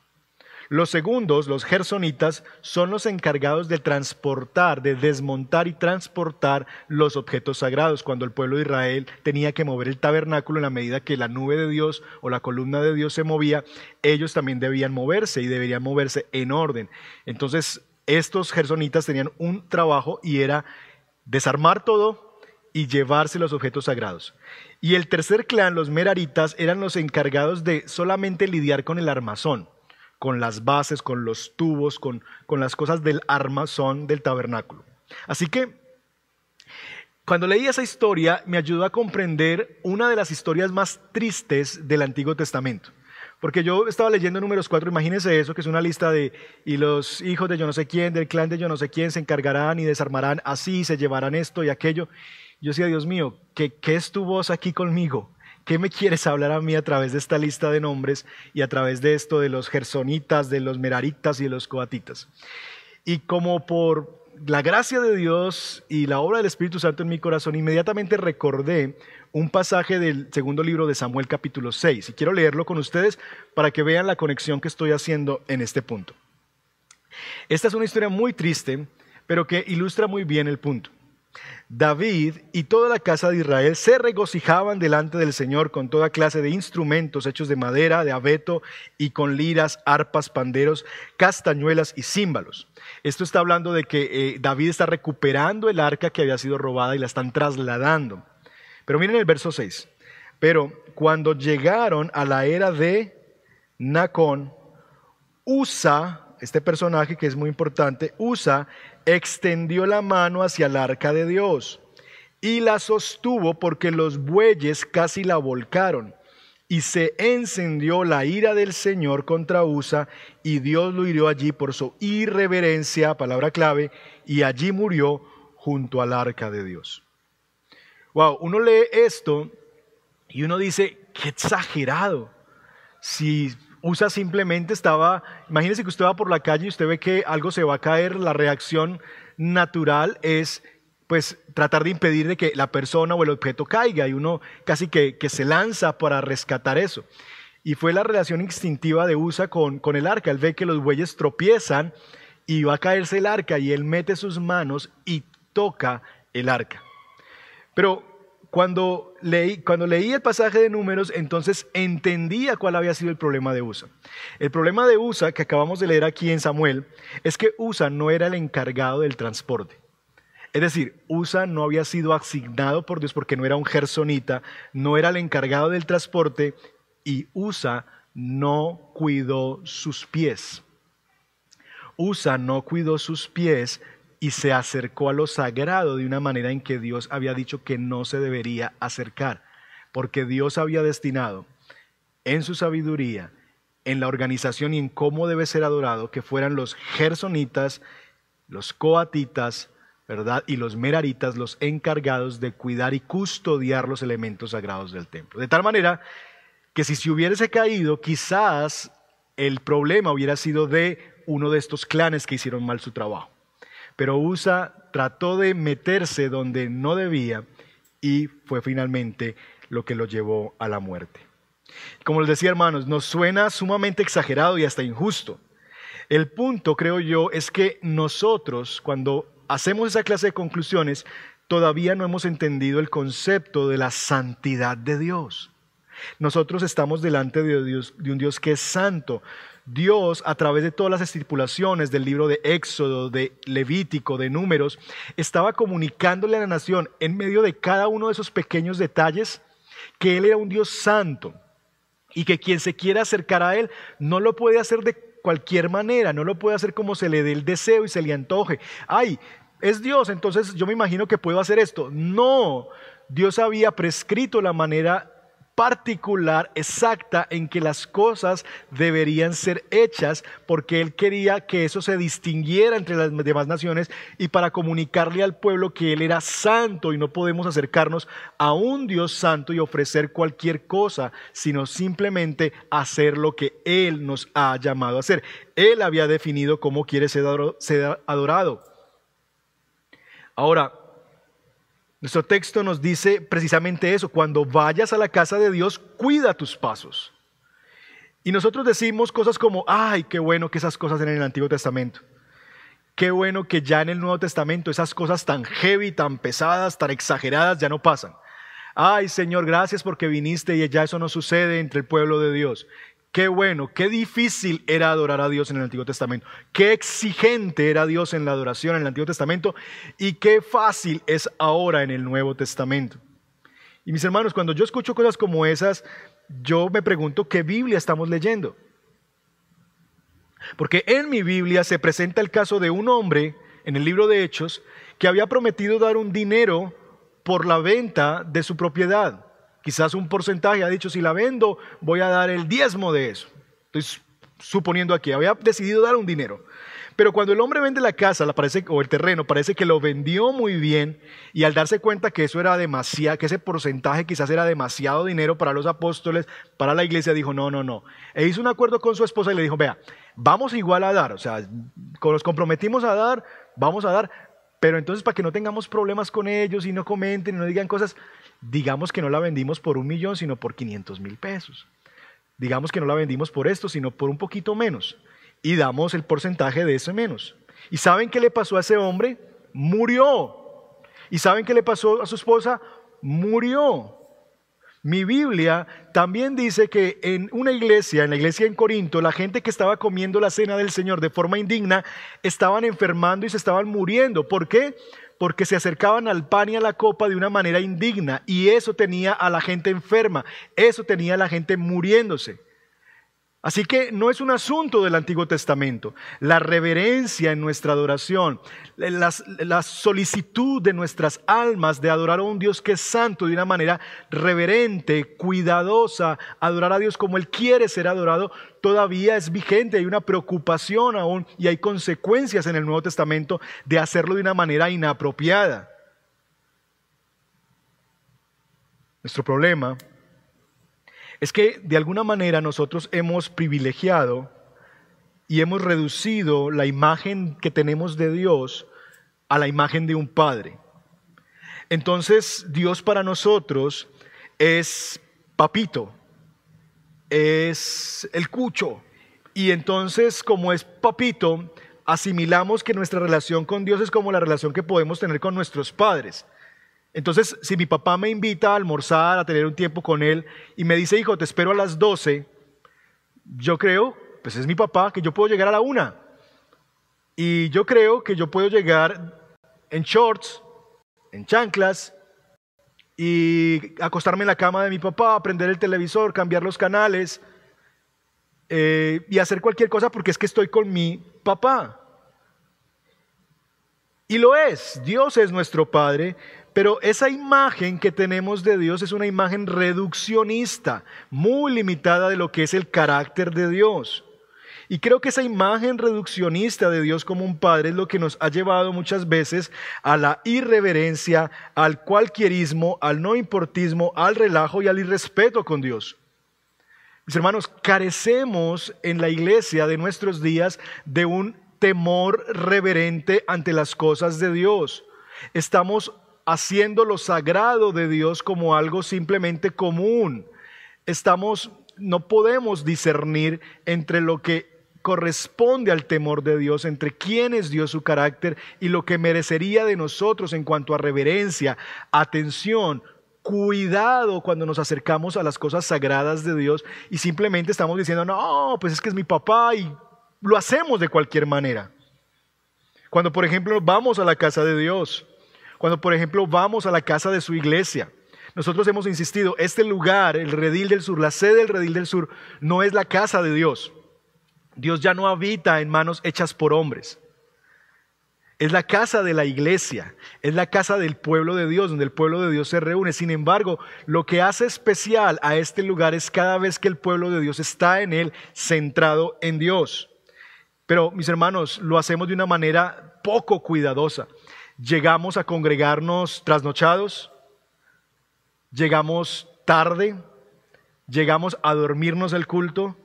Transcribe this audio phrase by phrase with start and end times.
[0.68, 7.59] Los segundos, los gersonitas, son los encargados de transportar, de desmontar y transportar los objetos
[7.59, 8.02] sagrados.
[8.02, 11.28] Cuando el pueblo de Israel tenía que mover el tabernáculo en la medida que la
[11.28, 13.64] nube de Dios o la columna de Dios se movía,
[14.02, 16.88] ellos también debían moverse y deberían moverse en orden.
[17.26, 20.64] Entonces, estos gersonitas tenían un trabajo y era
[21.25, 22.40] desarmar todo
[22.73, 24.35] y llevarse los objetos sagrados.
[24.80, 29.68] Y el tercer clan, los meraritas, eran los encargados de solamente lidiar con el armazón
[30.18, 34.85] con las bases, con los tubos, con, con las cosas del armazón del tabernáculo.
[35.26, 35.83] Así que
[37.25, 42.02] cuando leí esa historia me ayudó a comprender una de las historias más tristes del
[42.02, 42.90] Antiguo Testamento.
[43.40, 46.33] Porque yo estaba leyendo números 4, imagínense eso, que es una lista de,
[46.64, 49.11] y los hijos de yo no sé quién, del clan de yo no sé quién,
[49.11, 52.09] se encargarán y desarmarán así, se llevarán esto y aquello.
[52.61, 55.35] Yo decía, Dios mío, ¿qué, qué es tu voz aquí conmigo?
[55.64, 58.68] ¿Qué me quieres hablar a mí a través de esta lista de nombres y a
[58.68, 62.28] través de esto de los gersonitas, de los meraritas y de los coatitas?
[63.04, 67.18] Y como por la gracia de Dios y la obra del Espíritu Santo en mi
[67.18, 68.99] corazón, inmediatamente recordé
[69.33, 72.11] un pasaje del segundo libro de Samuel capítulo 6.
[72.11, 73.18] Y quiero leerlo con ustedes
[73.54, 76.14] para que vean la conexión que estoy haciendo en este punto.
[77.49, 78.87] Esta es una historia muy triste,
[79.26, 80.90] pero que ilustra muy bien el punto.
[81.68, 86.42] David y toda la casa de Israel se regocijaban delante del Señor con toda clase
[86.42, 88.62] de instrumentos hechos de madera, de abeto
[88.98, 90.84] y con liras, arpas, panderos,
[91.16, 92.68] castañuelas y címbalos.
[93.02, 96.94] Esto está hablando de que eh, David está recuperando el arca que había sido robada
[96.94, 98.24] y la están trasladando.
[98.84, 99.88] Pero miren el verso 6.
[100.38, 103.18] Pero cuando llegaron a la era de
[103.78, 104.52] Nacón,
[105.44, 108.66] Usa, este personaje que es muy importante, Usa
[109.06, 111.80] extendió la mano hacia el arca de Dios
[112.44, 116.14] y la sostuvo porque los bueyes casi la volcaron.
[116.68, 120.08] Y se encendió la ira del Señor contra Usa,
[120.42, 123.90] y Dios lo hirió allí por su irreverencia, palabra clave,
[124.26, 125.23] y allí murió
[125.56, 127.02] junto al arca de Dios.
[128.12, 129.50] Wow, uno lee esto
[130.28, 132.30] y uno dice, qué exagerado.
[133.00, 133.54] Si
[133.86, 137.50] Usa simplemente estaba, imagínese que usted va por la calle y usted ve que algo
[137.50, 138.98] se va a caer, la reacción
[139.36, 140.62] natural es
[141.06, 144.88] pues tratar de impedir de que la persona o el objeto caiga y uno casi
[144.88, 147.04] que, que se lanza para rescatar eso.
[147.62, 150.30] Y fue la relación instintiva de Usa con, con el arca.
[150.30, 151.92] Él ve que los bueyes tropiezan
[152.46, 156.00] y va a caerse el arca y él mete sus manos y toca
[156.32, 156.82] el arca.
[157.74, 158.13] Pero
[158.54, 163.52] cuando leí, cuando leí el pasaje de números, entonces entendía cuál había sido el problema
[163.52, 163.88] de Usa.
[164.38, 166.87] El problema de Usa, que acabamos de leer aquí en Samuel,
[167.25, 169.76] es que Usa no era el encargado del transporte.
[170.52, 174.40] Es decir, Usa no había sido asignado por Dios porque no era un gersonita,
[174.73, 176.54] no era el encargado del transporte
[177.02, 180.62] y Usa no cuidó sus pies.
[181.96, 183.80] Usa no cuidó sus pies
[184.25, 187.76] y se acercó a lo sagrado de una manera en que Dios había dicho que
[187.76, 189.45] no se debería acercar,
[189.93, 191.45] porque Dios había destinado
[192.25, 193.33] en su sabiduría,
[193.85, 197.83] en la organización y en cómo debe ser adorado, que fueran los gersonitas,
[198.49, 199.69] los coatitas,
[200.09, 200.43] ¿verdad?
[200.47, 205.38] Y los meraritas los encargados de cuidar y custodiar los elementos sagrados del templo.
[205.38, 206.00] De tal manera
[206.73, 208.90] que si se hubiese caído, quizás
[209.37, 213.33] el problema hubiera sido de uno de estos clanes que hicieron mal su trabajo.
[213.96, 217.44] Pero Usa trató de meterse donde no debía
[218.00, 219.36] y fue finalmente
[219.68, 221.20] lo que lo llevó a la muerte.
[222.04, 225.40] Como les decía hermanos, nos suena sumamente exagerado y hasta injusto.
[226.08, 231.06] El punto, creo yo, es que nosotros cuando hacemos esa clase de conclusiones,
[231.48, 235.50] todavía no hemos entendido el concepto de la santidad de Dios.
[236.18, 239.22] Nosotros estamos delante de, de un Dios que es santo.
[239.66, 244.78] Dios, a través de todas las estipulaciones del libro de Éxodo, de Levítico, de Números,
[245.16, 249.41] estaba comunicándole a la nación en medio de cada uno de esos pequeños detalles
[249.99, 251.34] que Él era un Dios santo
[252.15, 256.12] y que quien se quiera acercar a Él no lo puede hacer de cualquier manera,
[256.12, 258.60] no lo puede hacer como se le dé el deseo y se le antoje.
[258.86, 259.19] Ay,
[259.62, 261.88] es Dios, entonces yo me imagino que puedo hacer esto.
[261.91, 262.69] No,
[263.08, 265.13] Dios había prescrito la manera
[265.54, 271.97] particular, exacta, en que las cosas deberían ser hechas, porque Él quería que eso se
[271.97, 276.99] distinguiera entre las demás naciones y para comunicarle al pueblo que Él era santo y
[276.99, 283.36] no podemos acercarnos a un Dios santo y ofrecer cualquier cosa, sino simplemente hacer lo
[283.36, 285.23] que Él nos ha llamado a hacer.
[285.54, 287.25] Él había definido cómo quiere ser
[288.06, 288.62] adorado.
[290.36, 290.73] Ahora,
[292.04, 296.54] nuestro texto nos dice precisamente eso, cuando vayas a la casa de Dios, cuida tus
[296.54, 297.14] pasos.
[298.23, 302.00] Y nosotros decimos cosas como, ay, qué bueno que esas cosas en el Antiguo Testamento.
[302.95, 306.90] Qué bueno que ya en el Nuevo Testamento esas cosas tan heavy, tan pesadas, tan
[306.90, 308.12] exageradas ya no pasan.
[308.75, 312.67] Ay, Señor, gracias porque viniste y ya eso no sucede entre el pueblo de Dios.
[313.14, 317.86] Qué bueno, qué difícil era adorar a Dios en el Antiguo Testamento, qué exigente era
[317.86, 319.54] Dios en la adoración en el Antiguo Testamento
[319.98, 322.98] y qué fácil es ahora en el Nuevo Testamento.
[323.84, 325.84] Y mis hermanos, cuando yo escucho cosas como esas,
[326.42, 328.56] yo me pregunto qué Biblia estamos leyendo.
[330.56, 334.24] Porque en mi Biblia se presenta el caso de un hombre en el libro de
[334.24, 334.60] Hechos
[334.98, 336.74] que había prometido dar un dinero
[337.22, 339.24] por la venta de su propiedad
[339.64, 343.28] quizás un porcentaje, ha dicho, si la vendo, voy a dar el diezmo de eso.
[343.72, 344.02] Estoy
[344.38, 346.44] suponiendo aquí, había decidido dar un dinero.
[346.96, 350.32] Pero cuando el hombre vende la casa parece, o el terreno, parece que lo vendió
[350.32, 351.00] muy bien
[351.32, 355.36] y al darse cuenta que eso era demasiado, que ese porcentaje quizás era demasiado dinero
[355.36, 357.82] para los apóstoles, para la iglesia, dijo, no, no, no.
[358.14, 359.78] E hizo un acuerdo con su esposa y le dijo, vea,
[360.14, 361.48] vamos igual a dar, o sea,
[362.00, 363.24] nos comprometimos a dar,
[363.56, 364.10] vamos a dar,
[364.60, 367.66] pero entonces para que no tengamos problemas con ellos y no comenten y no digan
[367.66, 367.96] cosas,
[368.40, 371.66] digamos que no la vendimos por un millón, sino por 500 mil pesos.
[372.36, 374.97] Digamos que no la vendimos por esto, sino por un poquito menos.
[375.42, 377.36] Y damos el porcentaje de ese menos.
[377.70, 379.18] ¿Y saben qué le pasó a ese hombre?
[379.52, 380.36] Murió.
[381.10, 382.60] ¿Y saben qué le pasó a su esposa?
[383.00, 383.99] Murió.
[384.82, 389.40] Mi Biblia también dice que en una iglesia, en la iglesia en Corinto, la gente
[389.40, 391.86] que estaba comiendo la cena del Señor de forma indigna,
[392.23, 394.28] estaban enfermando y se estaban muriendo.
[394.28, 394.76] ¿Por qué?
[395.18, 398.74] Porque se acercaban al pan y a la copa de una manera indigna y eso
[398.74, 400.24] tenía a la gente enferma,
[400.56, 402.38] eso tenía a la gente muriéndose.
[403.45, 405.95] Así que no es un asunto del Antiguo Testamento.
[406.19, 408.41] La reverencia en nuestra adoración,
[408.78, 413.45] la, solicitud de nuestras almas de adorar a un Dios que es santo de una
[413.45, 419.76] manera reverente, cuidadosa, adorar a Dios como Él quiere ser adorado, todavía es vigente.
[419.76, 424.33] Hay una preocupación aún y hay consecuencias en el Nuevo Testamento de hacerlo de una
[424.33, 425.69] manera inapropiada.
[429.02, 429.76] Nuestro problema
[431.25, 434.30] es que de alguna manera nosotros hemos privilegiado
[435.26, 438.67] y hemos reducido la imagen que tenemos de Dios
[439.30, 440.58] a la imagen de un padre.
[441.71, 443.89] Entonces Dios para nosotros
[444.39, 445.00] es
[445.34, 445.95] papito,
[447.08, 448.82] es el cucho.
[449.32, 451.54] Y entonces como es papito,
[451.87, 455.73] asimilamos que nuestra relación con Dios es como la relación que podemos tener con nuestros
[455.73, 456.26] padres.
[456.95, 460.25] Entonces, si mi papá me invita a almorzar, a tener un tiempo con él,
[460.57, 462.25] y me dice, hijo, te espero a las 12,
[463.37, 465.97] yo creo, pues es mi papá, que yo puedo llegar a la una.
[467.17, 469.21] Y yo creo que yo puedo llegar
[469.71, 470.41] en shorts,
[471.11, 471.93] en chanclas,
[472.97, 477.21] y acostarme en la cama de mi papá, prender el televisor, cambiar los canales
[478.49, 481.80] eh, y hacer cualquier cosa porque es que estoy con mi papá.
[484.07, 486.15] Y lo es, Dios es nuestro Padre,
[486.54, 492.30] pero esa imagen que tenemos de Dios es una imagen reduccionista, muy limitada de lo
[492.30, 494.04] que es el carácter de Dios.
[494.69, 498.17] Y creo que esa imagen reduccionista de Dios como un padre es lo que nos
[498.21, 499.50] ha llevado muchas veces
[499.82, 505.97] a la irreverencia, al cualquierismo, al no importismo, al relajo y al irrespeto con Dios.
[507.04, 513.75] Mis hermanos, carecemos en la iglesia de nuestros días de un temor reverente ante las
[513.75, 514.84] cosas de Dios.
[515.34, 515.93] Estamos
[516.26, 520.26] haciendo lo sagrado de Dios como algo simplemente común.
[520.87, 527.50] Estamos no podemos discernir entre lo que corresponde al temor de Dios, entre quién es
[527.50, 531.56] Dios su carácter y lo que merecería de nosotros en cuanto a reverencia,
[531.91, 532.82] atención,
[533.23, 538.58] cuidado cuando nos acercamos a las cosas sagradas de Dios y simplemente estamos diciendo, no,
[538.60, 539.75] pues es que es mi papá y
[540.21, 541.71] lo hacemos de cualquier manera.
[542.91, 545.06] Cuando por ejemplo vamos a la casa de Dios,
[545.64, 547.90] cuando por ejemplo vamos a la casa de su iglesia,
[548.34, 552.10] nosotros hemos insistido, este lugar, el redil del sur, la sede del redil del sur,
[552.42, 553.72] no es la casa de Dios.
[554.56, 557.00] Dios ya no habita en manos hechas por hombres.
[558.38, 561.92] Es la casa de la iglesia, es la casa del pueblo de Dios, donde el
[561.92, 562.92] pueblo de Dios se reúne.
[562.92, 567.10] Sin embargo, lo que hace especial a este lugar es cada vez que el pueblo
[567.10, 569.88] de Dios está en él, centrado en Dios.
[570.66, 574.08] Pero, mis hermanos, lo hacemos de una manera poco cuidadosa.
[574.58, 577.10] Llegamos a congregarnos trasnochados,
[578.52, 579.97] llegamos tarde,
[580.86, 582.76] llegamos a dormirnos el culto,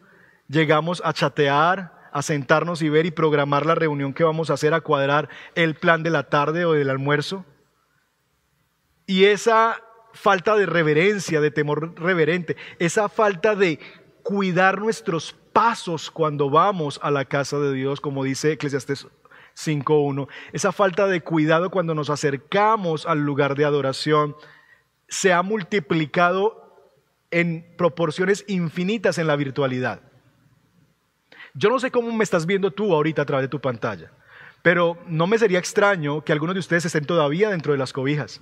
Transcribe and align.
llegamos 0.47 0.99
a 1.05 1.13
chatear, 1.13 2.09
a 2.11 2.21
sentarnos 2.23 2.81
y 2.81 2.89
ver 2.89 3.05
y 3.05 3.11
programar 3.11 3.67
la 3.67 3.75
reunión 3.75 4.13
que 4.13 4.23
vamos 4.23 4.49
a 4.49 4.53
hacer, 4.53 4.73
a 4.73 4.81
cuadrar 4.81 5.29
el 5.53 5.75
plan 5.75 6.01
de 6.01 6.09
la 6.09 6.23
tarde 6.23 6.65
o 6.65 6.73
del 6.73 6.89
almuerzo. 6.89 7.45
Y 9.05 9.25
esa 9.25 9.79
falta 10.13 10.55
de 10.55 10.65
reverencia, 10.65 11.39
de 11.39 11.51
temor 11.51 11.93
reverente, 11.99 12.57
esa 12.79 13.09
falta 13.09 13.53
de 13.53 13.79
cuidar 14.23 14.79
nuestros 14.79 15.35
pasos 15.53 16.09
cuando 16.09 16.49
vamos 16.49 16.99
a 17.03 17.11
la 17.11 17.25
casa 17.25 17.59
de 17.59 17.73
Dios, 17.73 18.01
como 18.01 18.23
dice 18.23 18.53
Eclesiastes 18.53 19.07
5.1, 19.59 20.27
esa 20.53 20.71
falta 20.71 21.07
de 21.07 21.21
cuidado 21.21 21.69
cuando 21.69 21.93
nos 21.93 22.09
acercamos 22.09 23.05
al 23.05 23.19
lugar 23.19 23.55
de 23.55 23.65
adoración, 23.65 24.35
se 25.07 25.33
ha 25.33 25.41
multiplicado 25.41 26.93
en 27.31 27.75
proporciones 27.77 28.45
infinitas 28.47 29.17
en 29.17 29.27
la 29.27 29.35
virtualidad. 29.35 30.01
Yo 31.53 31.69
no 31.69 31.79
sé 31.79 31.91
cómo 31.91 32.11
me 32.11 32.23
estás 32.23 32.45
viendo 32.45 32.71
tú 32.71 32.93
ahorita 32.93 33.23
a 33.23 33.25
través 33.25 33.43
de 33.43 33.49
tu 33.49 33.59
pantalla, 33.59 34.11
pero 34.61 34.97
no 35.07 35.27
me 35.27 35.37
sería 35.37 35.59
extraño 35.59 36.23
que 36.23 36.31
algunos 36.31 36.55
de 36.55 36.59
ustedes 36.59 36.85
estén 36.85 37.05
todavía 37.05 37.49
dentro 37.49 37.73
de 37.73 37.79
las 37.79 37.91
cobijas 37.91 38.41